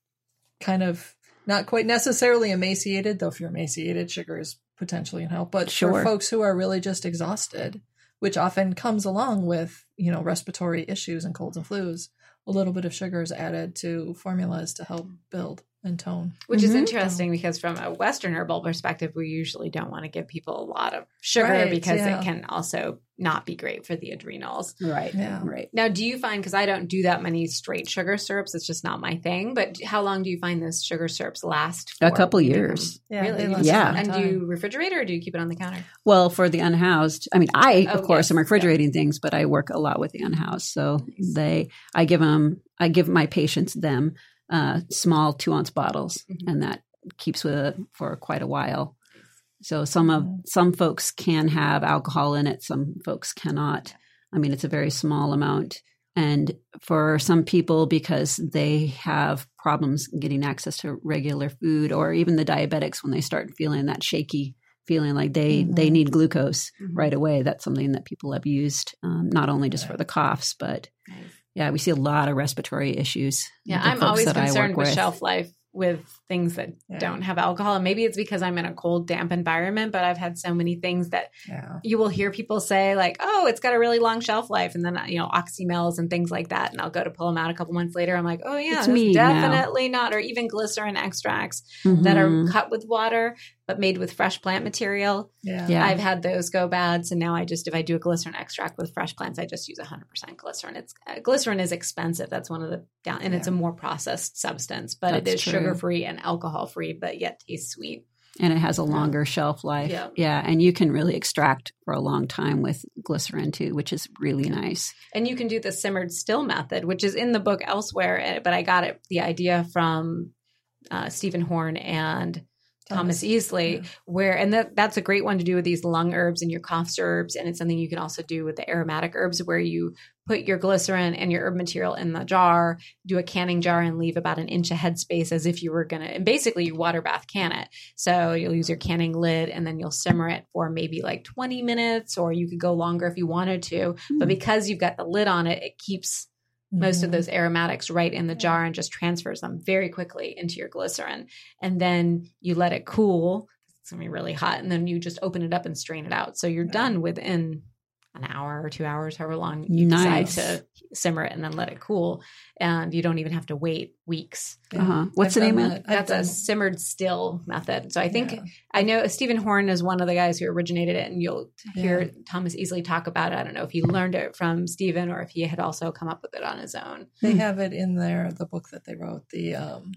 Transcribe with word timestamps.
kind 0.60 0.82
of 0.82 1.14
not 1.46 1.66
quite 1.66 1.86
necessarily 1.86 2.50
emaciated, 2.50 3.18
though 3.18 3.28
if 3.28 3.40
you're 3.40 3.50
emaciated, 3.50 4.10
sugar 4.10 4.38
is 4.38 4.56
potentially 4.76 5.22
in 5.22 5.30
help. 5.30 5.50
But 5.50 5.70
Sure. 5.70 5.92
for 5.92 6.04
folks 6.04 6.28
who 6.28 6.40
are 6.42 6.56
really 6.56 6.80
just 6.80 7.04
exhausted, 7.04 7.80
which 8.18 8.36
often 8.36 8.74
comes 8.74 9.04
along 9.04 9.46
with, 9.46 9.84
you 9.96 10.10
know, 10.10 10.22
respiratory 10.22 10.84
issues 10.88 11.24
and 11.24 11.34
colds 11.34 11.56
and 11.56 11.66
flus, 11.66 12.08
a 12.46 12.52
little 12.52 12.72
bit 12.72 12.84
of 12.84 12.94
sugar 12.94 13.22
is 13.22 13.32
added 13.32 13.74
to 13.76 14.14
formulas 14.14 14.74
to 14.74 14.84
help 14.84 15.08
build 15.30 15.62
and 15.86 15.98
tone. 15.98 16.32
Which 16.48 16.62
is 16.62 16.72
Mhm. 16.72 16.80
interesting 16.80 17.30
because 17.30 17.58
from 17.58 17.78
a 17.78 17.92
Western 17.92 18.34
herbal 18.34 18.60
perspective, 18.62 19.12
we 19.14 19.28
usually 19.28 19.70
don't 19.70 19.90
want 19.90 20.04
to 20.04 20.10
give 20.10 20.28
people 20.28 20.60
a 20.60 20.66
lot 20.66 20.92
of 20.94 21.04
sugar 21.20 21.48
Right, 21.48 21.70
because 21.70 22.00
yeah. 22.00 22.20
it 22.20 22.24
can 22.24 22.44
also 22.48 22.98
not 23.18 23.46
be 23.46 23.56
great 23.56 23.86
for 23.86 23.96
the 23.96 24.10
adrenals. 24.10 24.74
Right. 24.82 25.14
Yeah. 25.14 25.40
Right. 25.42 25.70
Now, 25.72 25.88
do 25.88 26.04
you 26.04 26.18
find 26.18 26.42
because 26.42 26.52
I 26.52 26.66
don't 26.66 26.86
do 26.86 27.04
that 27.04 27.22
many 27.22 27.46
straight 27.46 27.88
sugar 27.88 28.18
syrups, 28.18 28.54
it's 28.54 28.66
just 28.66 28.84
not 28.84 29.00
my 29.00 29.16
thing. 29.16 29.54
But 29.54 29.78
how 29.82 30.02
long 30.02 30.22
do 30.22 30.28
you 30.28 30.38
find 30.38 30.62
those 30.62 30.84
sugar 30.84 31.08
syrups 31.08 31.42
last? 31.42 31.94
A 32.02 32.10
couple 32.10 32.42
years. 32.42 33.00
Yeah, 33.08 33.22
Really? 33.22 33.46
last 33.46 33.64
Yeah. 33.64 33.94
And 33.96 34.12
do 34.12 34.20
you 34.20 34.40
refrigerate 34.40 34.92
or 34.92 35.06
do 35.06 35.14
you 35.14 35.20
keep 35.22 35.34
it 35.34 35.40
on 35.40 35.48
the 35.48 35.56
counter? 35.56 35.82
Well, 36.04 36.28
for 36.28 36.50
the 36.50 36.58
unhoused, 36.58 37.28
I 37.32 37.38
mean, 37.38 37.48
I 37.54 37.86
Oh, 37.88 37.94
of 37.98 38.02
course 38.02 38.26
yes. 38.26 38.32
am 38.32 38.38
refrigerating 38.38 38.92
things, 38.92 39.18
but 39.18 39.32
I 39.32 39.46
work 39.46 39.70
a 39.70 39.78
lot 39.78 39.98
with 39.98 40.12
the 40.12 40.22
unhoused, 40.22 40.66
so 40.66 40.98
they, 41.18 41.70
I 41.94 42.04
give 42.04 42.20
them, 42.20 42.60
I 42.78 42.88
give 42.88 43.08
my 43.08 43.24
patients 43.26 43.72
them 43.72 44.14
uh, 44.50 44.80
small 44.90 45.32
two 45.32 45.52
ounce 45.52 45.70
bottles, 45.70 46.24
Mhm. 46.30 46.48
and 46.50 46.62
that 46.62 46.82
keeps 47.18 47.44
with 47.44 47.54
it 47.54 47.76
for 47.92 48.16
quite 48.16 48.42
a 48.42 48.46
while. 48.46 48.96
So 49.62 49.84
some 49.84 50.10
of 50.10 50.22
Mhm. 50.24 50.46
some 50.46 50.72
folks 50.72 51.10
can 51.10 51.48
have 51.48 51.82
alcohol 51.82 52.34
in 52.34 52.46
it, 52.46 52.62
some 52.62 52.96
folks 53.04 53.32
cannot. 53.32 53.94
I 54.32 54.38
mean, 54.38 54.52
it's 54.52 54.64
a 54.64 54.68
very 54.68 54.90
small 54.90 55.32
amount. 55.32 55.80
And 56.14 56.52
for 56.80 57.18
some 57.18 57.44
people, 57.44 57.86
because 57.86 58.36
they 58.36 58.86
have 59.02 59.46
problems 59.58 60.06
getting 60.08 60.44
access 60.44 60.78
to 60.78 60.98
regular 61.02 61.50
food, 61.50 61.92
or 61.92 62.12
even 62.12 62.36
the 62.36 62.44
diabetics, 62.44 63.02
when 63.02 63.12
they 63.12 63.20
start 63.20 63.52
feeling 63.56 63.86
that 63.86 64.02
shaky 64.02 64.54
feeling 64.86 65.14
like 65.14 65.32
they 65.34 65.64
they 65.64 65.88
Mhm. 65.88 65.92
need 65.92 66.12
glucose 66.12 66.70
Mhm. 66.80 66.90
right 66.94 67.12
away, 67.12 67.42
that's 67.42 67.64
something 67.64 67.92
that 67.92 68.04
people 68.04 68.32
have 68.32 68.46
used, 68.46 68.94
um, 69.02 69.28
not 69.30 69.48
only 69.48 69.68
just 69.68 69.86
for 69.86 69.96
the 69.96 70.04
coughs, 70.04 70.54
but 70.58 70.88
Nice. 71.08 71.35
Yeah, 71.56 71.70
we 71.70 71.78
see 71.78 71.90
a 71.90 71.96
lot 71.96 72.28
of 72.28 72.36
respiratory 72.36 72.96
issues. 72.96 73.48
Yeah, 73.64 73.80
I'm 73.82 74.02
always 74.02 74.30
concerned 74.30 74.76
with 74.76 74.92
shelf 74.92 75.22
life 75.22 75.48
with 75.72 76.00
things 76.26 76.54
that 76.56 76.70
Yeah. 76.88 76.98
don't 76.98 77.20
have 77.20 77.36
alcohol. 77.36 77.74
And 77.74 77.84
maybe 77.84 78.04
it's 78.04 78.16
because 78.16 78.40
I'm 78.40 78.56
in 78.56 78.64
a 78.64 78.72
cold, 78.72 79.06
damp 79.06 79.30
environment, 79.30 79.92
but 79.92 80.04
I've 80.04 80.16
had 80.16 80.38
so 80.38 80.54
many 80.54 80.76
things 80.76 81.10
that 81.10 81.26
Yeah. 81.46 81.80
you 81.82 81.98
will 81.98 82.08
hear 82.08 82.30
people 82.30 82.60
say, 82.60 82.96
like, 82.96 83.18
oh, 83.20 83.46
it's 83.46 83.60
got 83.60 83.74
a 83.74 83.78
really 83.78 83.98
long 83.98 84.20
shelf 84.20 84.48
life. 84.48 84.74
And 84.74 84.82
then, 84.82 84.98
you 85.08 85.18
know, 85.18 85.28
oxymels 85.28 85.98
and 85.98 86.08
things 86.08 86.30
like 86.30 86.48
that. 86.48 86.72
And 86.72 86.80
I'll 86.80 86.88
go 86.88 87.04
to 87.04 87.10
pull 87.10 87.26
them 87.28 87.36
out 87.36 87.50
a 87.50 87.54
couple 87.54 87.74
months 87.74 87.94
later. 87.94 88.16
I'm 88.16 88.24
like, 88.24 88.40
oh, 88.44 88.56
yeah, 88.56 88.86
me 88.86 89.12
now. 89.12 89.30
definitely 89.30 89.90
not. 89.90 90.14
Or 90.14 90.18
even 90.18 90.48
glycerin 90.48 90.96
extracts 90.96 91.62
that 91.84 92.16
are 92.16 92.28
Mhm. 92.30 92.50
cut 92.50 92.70
with 92.70 92.86
water, 92.88 93.36
but 93.66 93.80
made 93.80 93.98
with 93.98 94.12
fresh 94.12 94.40
plant 94.40 94.64
material. 94.64 95.30
Yeah. 95.42 95.66
Yeah. 95.68 95.84
I've 95.84 95.98
had 95.98 96.22
those 96.22 96.50
go 96.50 96.68
bad. 96.68 97.04
So 97.04 97.16
now 97.16 97.34
I 97.34 97.44
just, 97.44 97.66
if 97.66 97.74
I 97.74 97.82
do 97.82 97.96
a 97.96 97.98
glycerin 97.98 98.36
extract 98.36 98.78
with 98.78 98.94
fresh 98.94 99.16
plants, 99.16 99.38
I 99.38 99.46
just 99.46 99.68
use 99.68 99.78
100% 99.78 100.36
glycerin. 100.36 100.76
It's 100.76 100.94
uh, 101.06 101.18
glycerin 101.20 101.58
is 101.60 101.72
expensive. 101.72 102.30
That's 102.30 102.48
one 102.48 102.62
of 102.62 102.70
the 102.70 102.86
down, 103.02 103.22
and 103.22 103.34
it's 103.34 103.48
a 103.48 103.52
more 103.52 103.72
processed 103.72 104.40
substance, 104.40 104.94
but 104.94 105.14
it 105.14 105.24
That's 105.24 105.36
is 105.36 105.42
true. 105.42 105.52
sugar 105.52 105.74
free 105.74 106.04
and 106.04 106.20
alcohol 106.20 106.66
free, 106.66 106.92
but 106.92 107.18
yet 107.18 107.42
tastes 107.46 107.72
sweet. 107.72 108.06
and 108.38 108.52
it 108.52 108.58
has 108.58 108.78
a 108.78 108.82
longer 108.84 109.24
shelf 109.24 109.64
life. 109.64 109.90
Yeah. 109.90 110.08
yeah. 110.14 110.42
and 110.44 110.60
you 110.60 110.72
can 110.72 110.92
really 110.92 111.16
extract 111.16 111.72
for 111.84 111.94
a 111.94 112.00
long 112.00 112.28
time 112.28 112.62
with 112.62 112.84
glycerin 113.02 113.50
too, 113.50 113.74
which 113.74 113.92
is 113.92 114.08
really 114.20 114.48
nice. 114.48 114.94
And 115.14 115.26
you 115.26 115.34
can 115.36 115.48
do 115.48 115.58
the 115.58 115.72
simmered 115.72 116.12
still 116.12 116.42
method, 116.44 116.84
which 116.84 117.02
is 117.02 117.14
in 117.14 117.32
the 117.32 117.40
book 117.40 117.62
elsewhere, 117.64 118.20
eh, 118.20 118.38
but 118.44 118.52
I 118.52 118.62
got 118.62 118.84
it 118.84 119.00
the 119.08 119.20
idea 119.20 119.64
from 119.72 120.32
uh, 120.90 121.08
Steven 121.08 121.40
Horne 121.40 121.76
and 121.76 122.44
Thomas, 122.88 123.24
Easley, 123.24 123.82
yeah. 123.82 123.88
where 124.04 124.36
and 124.36 124.52
that 124.52 124.76
that's 124.76 124.96
a 124.96 125.00
great 125.00 125.24
one 125.24 125.38
to 125.38 125.44
do 125.44 125.56
with 125.56 125.64
these 125.64 125.82
lung 125.82 126.14
herbs 126.14 126.40
and 126.42 126.50
your 126.50 126.60
cough 126.60 126.90
herbs, 126.98 127.34
and 127.34 127.48
it's 127.48 127.58
something 127.58 127.78
you 127.78 127.88
can 127.88 127.98
also 127.98 128.22
do 128.22 128.44
with 128.44 128.56
the 128.56 128.68
aromatic 128.68 129.12
herbs, 129.14 129.42
where 129.42 129.58
you 129.58 129.94
put 130.26 130.40
your 130.40 130.58
glycerin 130.58 131.14
and 131.14 131.30
your 131.32 131.44
herb 131.44 131.56
material 131.56 131.94
in 131.94 132.12
the 132.12 132.24
jar, 132.24 132.78
do 133.04 133.18
a 133.18 133.22
canning 133.22 133.60
jar, 133.60 133.80
and 133.80 133.98
leave 133.98 134.16
about 134.16 134.38
an 134.38 134.48
inch 134.48 134.70
of 134.70 134.76
headspace 134.76 135.32
as 135.32 135.46
if 135.46 135.62
you 135.62 135.72
were 135.72 135.84
gonna, 135.84 136.04
and 136.04 136.24
basically 136.24 136.64
you 136.64 136.76
water 136.76 137.02
bath 137.02 137.26
can 137.26 137.50
it. 137.50 137.68
So 137.96 138.34
you'll 138.34 138.54
use 138.54 138.68
your 138.68 138.78
canning 138.78 139.14
lid, 139.14 139.48
and 139.48 139.66
then 139.66 139.80
you'll 139.80 139.90
simmer 139.90 140.28
it 140.28 140.46
for 140.52 140.70
maybe 140.70 141.02
like 141.02 141.24
twenty 141.24 141.62
minutes, 141.62 142.16
or 142.16 142.32
you 142.32 142.48
could 142.48 142.60
go 142.60 142.74
longer 142.74 143.08
if 143.08 143.16
you 143.16 143.26
wanted 143.26 143.64
to. 143.64 143.96
But 144.18 144.26
hmm. 144.26 144.28
because 144.28 144.68
you've 144.68 144.78
got 144.78 144.96
the 144.96 145.04
lid 145.04 145.26
on 145.26 145.48
it, 145.48 145.62
it 145.62 145.78
keeps 145.78 146.28
most 146.72 147.02
of 147.02 147.10
Mhm. 147.10 147.12
those 147.12 147.28
aromatics 147.28 147.90
right 147.90 148.12
in 148.12 148.26
the 148.26 148.34
jar 148.34 148.64
and 148.64 148.74
just 148.74 148.92
transfers 148.92 149.40
them 149.40 149.60
very 149.64 149.88
quickly 149.88 150.36
into 150.36 150.56
your 150.56 150.68
glycerin. 150.68 151.28
And 151.62 151.80
then 151.80 152.28
you 152.40 152.54
let 152.54 152.72
it 152.72 152.86
cool. 152.86 153.48
It's 153.80 153.90
gonna 153.90 154.00
be 154.02 154.08
really 154.08 154.32
hot. 154.32 154.58
And 154.60 154.70
then 154.70 154.86
you 154.86 154.98
just 154.98 155.18
open 155.22 155.42
it 155.42 155.54
up 155.54 155.64
and 155.66 155.78
strain 155.78 156.06
it 156.06 156.12
out. 156.12 156.36
So 156.36 156.46
you're 156.46 156.64
done 156.64 157.00
within 157.00 157.62
an 158.16 158.30
hour 158.30 158.62
or 158.62 158.70
two 158.70 158.84
hours, 158.84 159.16
however 159.16 159.36
long 159.36 159.64
you 159.68 159.86
Nice. 159.86 160.34
decide 160.34 160.58
to 160.58 160.66
simmer 160.94 161.24
it 161.24 161.32
and 161.32 161.42
then 161.42 161.52
let 161.52 161.68
it 161.70 161.80
cool. 161.80 162.22
And 162.60 162.94
you 162.94 163.02
don't 163.02 163.18
even 163.18 163.32
have 163.32 163.46
to 163.46 163.56
wait 163.56 163.96
weeks. 164.06 164.56
Uh-huh. 164.74 165.06
What's 165.14 165.36
I've 165.36 165.42
the 165.42 165.46
name 165.52 165.58
of 165.58 165.70
that. 165.70 165.78
it? 165.80 165.84
I've 165.88 166.06
That's 166.06 166.28
a 166.30 166.32
simmered 166.32 166.80
still 166.80 167.42
method. 167.46 167.92
So 167.92 168.00
I 168.00 168.08
think 168.08 168.32
yeah. 168.32 168.42
I 168.72 168.82
know 168.82 169.06
Steven 169.08 169.36
Horne 169.36 169.68
is 169.68 169.82
one 169.82 170.00
of 170.00 170.06
the 170.06 170.14
guys 170.14 170.38
who 170.38 170.46
originated 170.46 170.96
it, 170.96 171.10
and 171.10 171.20
you'll 171.20 171.50
hear 171.74 172.02
Yeah. 172.02 172.10
Thomas 172.28 172.54
Easley 172.56 172.84
talk 172.84 173.06
about 173.06 173.32
it. 173.32 173.38
I 173.38 173.42
don't 173.44 173.54
know 173.54 173.64
if 173.64 173.70
he 173.72 173.82
learned 173.82 174.14
it 174.14 174.36
from 174.36 174.66
Steven 174.66 175.10
or 175.10 175.20
if 175.22 175.30
he 175.30 175.42
had 175.42 175.60
also 175.60 175.90
come 175.92 176.08
up 176.08 176.22
with 176.22 176.34
it 176.34 176.42
on 176.42 176.58
his 176.58 176.74
own. 176.74 177.06
they 177.22 177.32
Hmm. 177.32 177.38
have 177.38 177.58
it 177.58 177.72
in 177.72 177.94
there, 177.96 178.30
the 178.32 178.46
book 178.46 178.68
that 178.70 178.84
they 178.84 178.94
wrote, 178.94 179.28
the 179.30 179.56
um, 179.56 179.92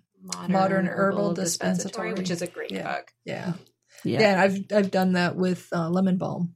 Modern 0.49 0.86
Herbal 0.88 1.34
Dispensatory. 1.36 2.13
which 2.13 2.29
is 2.32 2.41
a 2.41 2.47
great 2.47 2.71
Yeah. 2.71 2.95
book. 2.95 3.12
yeah. 3.25 3.53
Yeah. 4.05 4.19
Yeah, 4.21 4.41
I've 4.41 4.60
I've 4.73 4.91
done 4.91 5.13
that 5.13 5.36
with 5.36 5.67
uh, 5.73 5.89
lemon 5.89 6.17
balm. 6.17 6.55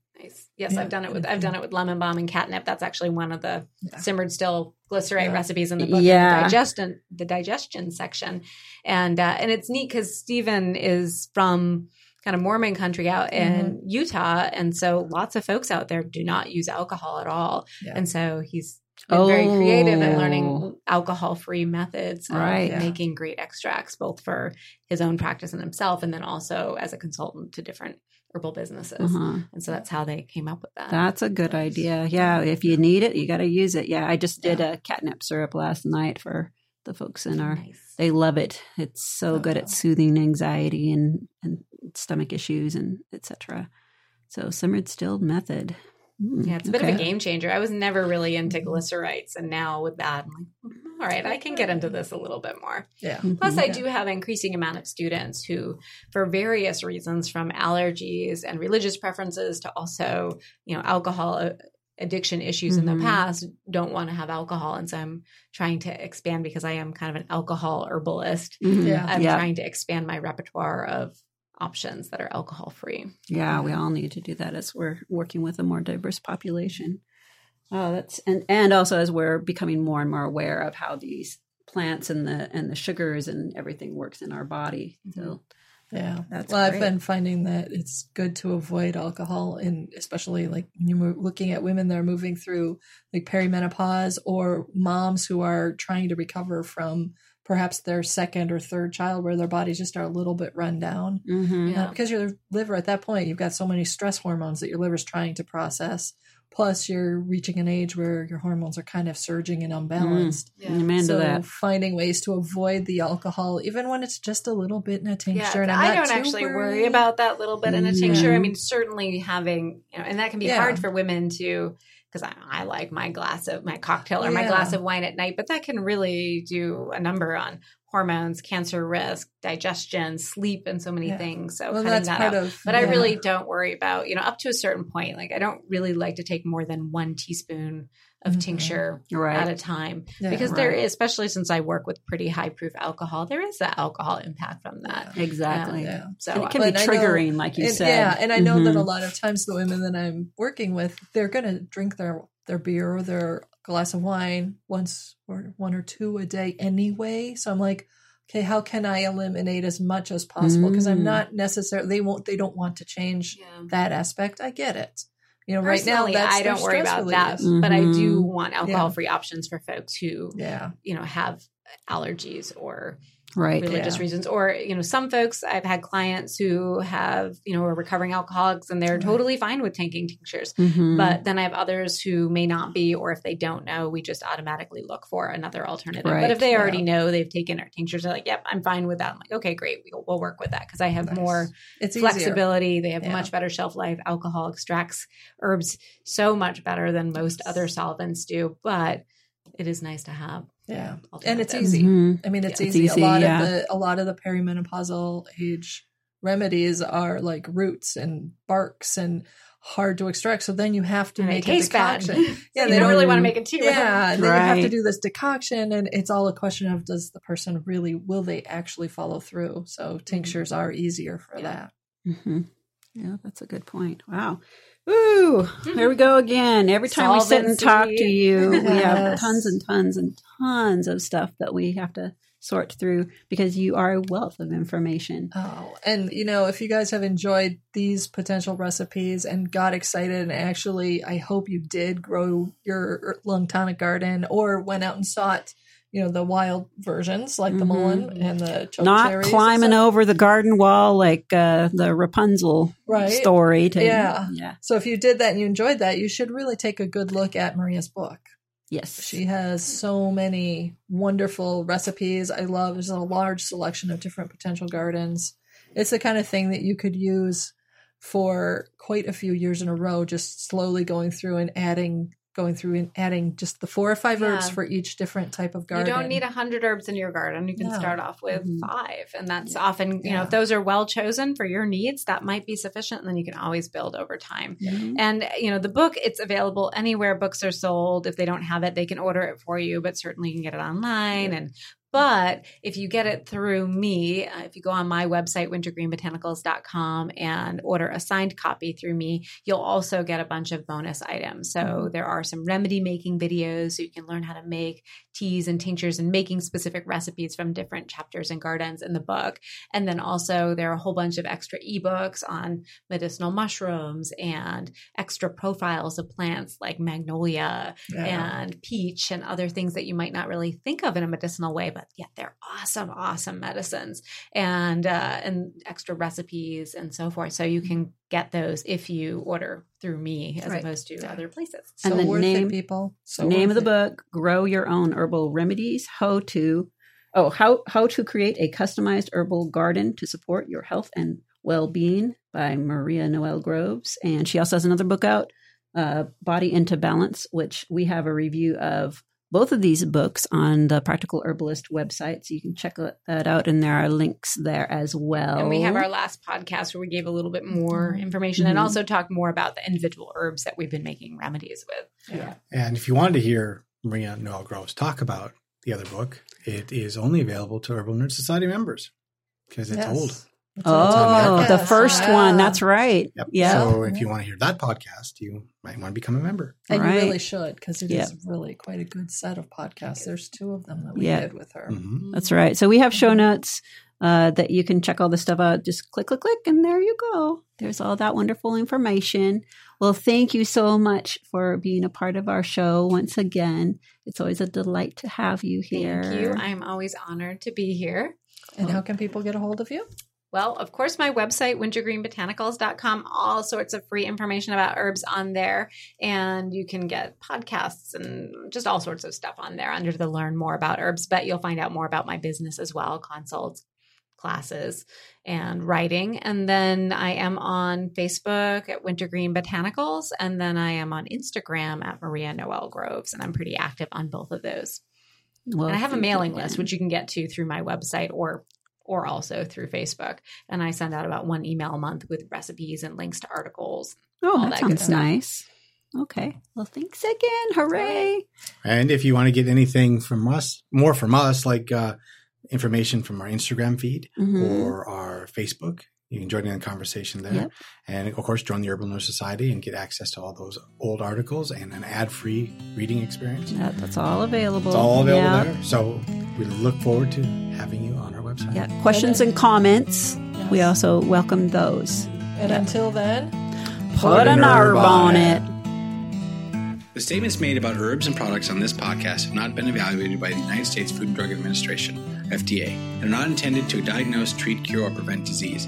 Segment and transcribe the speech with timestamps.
[0.58, 0.82] Yes, Yeah.
[0.82, 2.64] I've done it with I've done it with lemon balm and catnip.
[2.66, 3.98] That's actually one of the Yeah.
[4.00, 5.34] simmered still glycerate Yeah.
[5.34, 6.02] recipes in the book.
[6.04, 6.36] Yeah.
[6.38, 8.42] the digestion the digestion section,
[8.86, 11.88] and uh, and it's neat because Steven is from
[12.24, 13.76] kind of Mormon country out in Mm-hmm.
[13.90, 18.08] Utah, and so lots of folks out there do not use alcohol at all, and
[18.08, 20.18] so he's been very creative in Oh.
[20.20, 22.70] learning alcohol free methods of Right.
[22.70, 22.80] Yeah.
[22.80, 24.54] making great extracts, both for
[24.88, 27.98] his own practice and himself, and then also as a consultant to different
[28.34, 29.16] herbal businesses.
[29.16, 29.38] Uh-huh.
[29.54, 30.90] And so that's how they came up with that.
[30.92, 32.06] That's a good idea.
[32.06, 33.88] Yeah, if you need it, you got to use it.
[33.88, 36.52] Yeah, I just did a catnip syrup last night for
[36.86, 37.56] the folks in our.
[37.56, 37.94] nice.
[37.98, 38.62] They love it.
[38.78, 41.64] It's so Oh, good at soothing anxiety and and
[41.96, 43.70] stomach issues and etc.
[44.30, 45.76] So simmered stilled method.
[46.22, 47.52] Mm, Yeah, it's a bit of a game changer.
[47.52, 51.26] I was never really into glycerites, and now with that, I'm like, "Mm, all right,
[51.26, 52.88] I can get into this a little bit more.
[53.02, 53.20] Yeah.
[53.20, 53.60] Plus, Mhm.
[53.60, 55.78] I do have an increasing amount of students who,
[56.12, 61.50] for various reasons, from allergies and religious preferences to also, you know, alcohol uh,
[62.00, 62.98] addiction issues in Mhm.
[62.98, 64.76] the past, don't want to have alcohol.
[64.76, 68.58] And so I'm trying to expand because I am kind of an alcohol herbalist.
[68.64, 68.88] Mhm.
[68.88, 69.06] Yeah.
[69.08, 71.16] I'm yeah, trying to expand my repertoire of
[71.60, 73.06] options that are alcohol free.
[73.30, 73.62] yeah.
[73.62, 77.02] We all need to do that as we're working with a more diverse population.
[77.74, 81.40] Oh, that's and and also as we're becoming more and more aware of how these
[81.68, 85.00] plants and the and the sugars and everything works in our body.
[85.16, 85.42] So
[85.92, 86.20] Yeah.
[86.30, 90.88] That's well, I've been finding that it's good to avoid alcohol, and especially like when
[90.88, 92.80] you're looking at women that are moving through
[93.12, 97.14] like perimenopause or moms who are trying to recover from
[97.46, 100.80] perhaps their second or third child where their bodies just are a little bit run
[100.80, 101.22] down.
[101.30, 101.68] Mm-hmm.
[101.70, 101.86] Yeah.
[101.86, 104.80] Uh, because your liver at that point, you've got so many stress hormones that your
[104.80, 106.14] liver's trying to process.
[106.54, 110.52] Plus, you're reaching an age where your hormones are kind of surging and unbalanced.
[110.62, 110.82] Mm.
[110.82, 111.46] Amen to so that.
[111.46, 115.16] finding ways to avoid the alcohol, even when it's just a little bit in a
[115.16, 115.64] tincture.
[115.64, 118.32] and I'm I don't actually worry about that little bit in a tincture.
[118.32, 118.42] I mm-hmm.
[118.42, 120.58] mean, certainly having, you know, and that can be Yeah.
[120.58, 121.76] hard for women to,
[122.14, 125.16] because I, I like my glass of my cocktail or my glass of wine at
[125.16, 130.82] night, but that can really do a number on hormones, cancer risk, digestion, sleep, and
[130.82, 131.18] so many Yeah.
[131.18, 131.58] things.
[131.58, 132.44] So Well, cutting that's that part out.
[132.46, 132.60] of.
[132.66, 135.18] But I really don't worry about, you know, up to a certain point.
[135.18, 137.90] Like I don't really like to take more than one teaspoon
[138.26, 138.42] of Mhm.
[138.42, 139.36] tincture Right.
[139.38, 140.30] at a time Yeah.
[140.30, 140.80] because there Right.
[140.80, 144.62] is, especially since I work with pretty high proof alcohol, there is that alcohol impact
[144.62, 145.18] from that.
[145.18, 145.84] Exactly.
[145.84, 146.06] Yeah.
[146.20, 147.88] So And it can But be I know- triggering, like you And- said.
[147.88, 148.86] Yeah, and I know that a Mhm.
[148.86, 152.60] lot of times the women that I'm working with, they're going to drink their their
[152.60, 157.36] beer or their glass of wine once or one or two a day anyway.
[157.36, 157.88] So I'm like,
[158.30, 160.70] okay, how can I eliminate as much as possible?
[160.70, 161.04] Because I'm Mm.
[161.04, 163.46] not necessarily they won't they don't want to change yeah.
[163.70, 164.42] that aspect.
[164.42, 165.04] I get it.
[165.48, 167.62] You know, right now Personally, that's I don't worry stress about that, relief.
[167.62, 168.24] but I do Mhm.
[168.24, 171.42] want alcohol-free options for folks who, Yeah, you know, have
[171.90, 173.00] allergies or
[173.36, 173.62] right.
[173.62, 174.02] religious Yeah.
[174.02, 178.14] reasons or you know some folks i've had clients who have you know are recovering
[178.14, 179.02] alcoholics and they're Right.
[179.02, 180.98] totally fine with taking tinctures Mhm.
[180.98, 184.02] but then i have others who may not be or if they don't know we
[184.02, 186.22] just automatically look for another alternative Right.
[186.22, 189.00] but if they already know they've taken our tinctures they're like yep i'm fine with
[189.00, 191.16] that i'm like okay great we'll, we'll work with that because i have Nice.
[191.18, 191.50] more
[191.82, 192.10] it's easier.
[192.10, 193.12] flexibility they have Yeah.
[193.12, 195.08] much better shelf life alcohol extracts
[195.42, 199.04] herbs so much better than most other solvents do but
[199.60, 201.00] it is nice to have Yeah, and
[201.42, 201.76] it's alternatives.
[201.76, 201.84] easy.
[201.84, 202.26] Mhm.
[202.26, 202.68] I mean, it's Yeah.
[202.68, 202.86] It's easy.
[202.86, 203.42] easy, A lot yeah.
[203.44, 205.86] of the a lot of the perimenopausal age
[206.22, 209.24] remedies are like roots and barks and
[209.60, 210.44] hard to extract.
[210.44, 212.24] So then you have to and make a taste bad decoction.
[212.26, 214.40] yeah Yeah, you they don't really want to make it too Yeah, and then you
[214.48, 217.96] have to do this decoction, and it's all a question of does the person really
[217.96, 219.64] will they actually follow through?
[219.68, 221.68] So tinctures are easier for Yeah.
[222.06, 222.16] that.
[222.24, 222.42] hmm
[222.94, 224.04] Yeah, that's a good point.
[224.08, 224.40] Wow.
[224.90, 225.76] Ooh, mm-hmm.
[225.76, 226.70] there we go again.
[226.70, 230.88] Every time we sit and talk to you, we have tons and tons and tons
[230.88, 235.30] of stuff that we have to sort through because you are a wealth of information.
[235.34, 240.22] Oh, and you know, if you guys have enjoyed these potential recipes and got excited,
[240.22, 245.08] and actually, I hope you did grow your lung tonic garden or went out and
[245.08, 245.54] sought,
[245.94, 247.68] you know, the wild versions like the Mhm.
[247.68, 253.12] mullein and the Not climbing over the garden wall like uh, the Rapunzel Right.
[253.12, 253.70] story.
[253.70, 254.28] To, Yeah.
[254.34, 254.56] Yeah.
[254.60, 257.12] So if you did that and you enjoyed that, you should really take a good
[257.12, 258.18] look at Maria's book.
[258.72, 259.04] Yes.
[259.04, 262.32] She has so many wonderful recipes.
[262.32, 265.36] I love there's a large selection of different potential gardens.
[265.76, 267.54] It's the kind of thing that you could use
[268.00, 272.56] for quite a few years in a row, just slowly going through and adding going
[272.56, 275.88] through and adding just the four or five herbs for each different type of garden.
[275.88, 277.48] You don't need a hundred herbs in your garden.
[277.48, 277.78] You can No.
[277.80, 278.60] start off with Mhm.
[278.68, 282.24] five, and that's often you know if those are well chosen for your needs, that
[282.24, 283.02] might be sufficient.
[283.02, 284.58] And then you can always build over time.
[284.62, 284.96] Mhm.
[284.98, 288.08] And you know the book, it's available anywhere books are sold.
[288.08, 289.82] If they don't have it, they can order it for you.
[289.82, 291.52] But certainly you can get it online and.
[291.94, 297.12] But if you get it through me, uh, if you go on my website, wintergreenbotanicals.com,
[297.16, 301.52] and order a signed copy through me, you'll also get a bunch of bonus items.
[301.52, 301.92] So Mhm.
[301.94, 304.84] there are some remedy making videos so you can learn how to make
[305.14, 309.40] teas and tinctures and making specific recipes from different chapters and gardens in the book.
[309.74, 314.72] And then also there are a whole bunch of extra ebooks on medicinal mushrooms and
[314.98, 318.06] extra profiles of plants like magnolia Yeah.
[318.42, 321.54] and peach and other things that you might not really think of in a medicinal
[321.54, 324.02] way, but yet they're awesome, awesome medicines
[324.34, 327.34] and uh, and extra recipes and so forth.
[327.34, 330.64] So you can get those if you order through me as Right.
[330.64, 331.12] opposed to Yeah.
[331.12, 331.62] other places.
[331.76, 332.96] so And the worth name- it, people.
[333.04, 333.66] So name of the it.
[333.66, 336.70] book grow your own herbal remedies how to
[337.16, 342.16] oh how how to create a customized herbal garden to support your health and well-being
[342.32, 345.32] by maria noel groves and she also has another book out
[345.76, 349.04] uh, body into balance which we have a review of
[349.34, 352.76] both of these books on the practical herbalist website so you can check
[353.08, 356.74] that out and there are links there as well And we have our last podcast
[356.74, 358.62] where we gave a little bit more information and Mhm.
[358.62, 362.16] also talked more about the individual herbs that we've been making remedies with.
[362.18, 362.36] Yeah.
[362.52, 366.72] And if you wanted to hear Maria Noel Groves talk about the other book, it
[366.72, 368.92] is only available to Herbal Nerd Society members
[369.50, 369.98] because it's Yes.
[369.98, 370.26] old.
[370.56, 372.14] It's oh the first Yeah.
[372.14, 373.28] one that's right Yep.
[373.32, 376.20] yeah So if you want to hear that podcast, you might want to become a
[376.20, 376.56] member.
[376.70, 376.94] And Right.
[376.96, 378.18] you really should because it is Yeah.
[378.32, 380.06] really quite a good set of podcasts.
[380.06, 381.22] There's two of them that we Yeah.
[381.22, 381.70] did with her.
[381.72, 382.12] Mhm.
[382.14, 382.56] That's right.
[382.56, 383.62] So we have show notes
[384.02, 385.64] uh, that you can check all the stuff out.
[385.64, 387.44] Just click, click, click, and there you go.
[387.60, 389.42] There's all that wonderful information.
[389.80, 393.80] Well, thank you so much for being a part of our show once again.
[394.06, 396.04] It's always a delight to have you here.
[396.04, 396.34] Thank you.
[396.34, 398.18] I'm always honored to be here.
[398.58, 399.86] And how can people get a hold of you?
[400.34, 405.70] Well, of course, my website, wintergreenbotanicals.com, all sorts of free information about herbs on there.
[406.02, 410.08] And you can get podcasts and just all sorts of stuff on there under the
[410.08, 411.06] learn more about herbs.
[411.06, 413.64] But you'll find out more about my business as well consults,
[414.18, 414.88] classes,
[415.24, 416.18] and writing.
[416.18, 420.06] And then I am on Facebook at Wintergreen Botanicals.
[420.20, 423.14] And then I am on Instagram at Maria Noel Groves.
[423.14, 424.82] And I'm pretty active on both of those.
[425.46, 428.10] Well, and I have a mailing list, which you can get to through my website
[428.12, 428.46] or
[428.86, 430.20] or also through Facebook.
[430.50, 433.96] And I send out about one email a month with recipes and links to articles.
[434.24, 435.46] Oh, that, that sounds nice.
[435.98, 436.38] Okay.
[436.56, 437.54] Well, thanks again.
[437.54, 438.26] Hooray.
[438.64, 441.96] And if you want to get anything from us, more from us, like uh,
[442.52, 444.64] information from our Instagram feed Mhm.
[444.66, 445.82] or our Facebook,
[446.14, 447.34] you can join in the conversation there.
[447.34, 447.52] Yep.
[447.88, 451.02] And of course, join the Herbal Nerd Society and get access to all those old
[451.02, 453.52] articles and an ad free reading experience.
[453.54, 454.68] That, that's all available.
[454.72, 455.44] It's all available Yeah.
[455.46, 455.64] there.
[455.64, 456.00] So
[456.38, 457.24] we look forward to
[457.58, 458.54] having you on our website.
[458.56, 458.68] Yeah.
[458.84, 460.16] Questions and comments.
[460.34, 460.52] Yes.
[460.52, 462.06] We also welcome those.
[462.40, 462.60] And Yeah.
[462.60, 463.32] until then,
[463.98, 465.42] Put an herb on it.
[466.94, 470.30] The statements made about herbs and products on this podcast have not been evaluated by
[470.30, 471.98] the United States Food and Drug Administration,
[472.32, 475.68] FDA, and are not intended to diagnose, treat, cure, or prevent disease.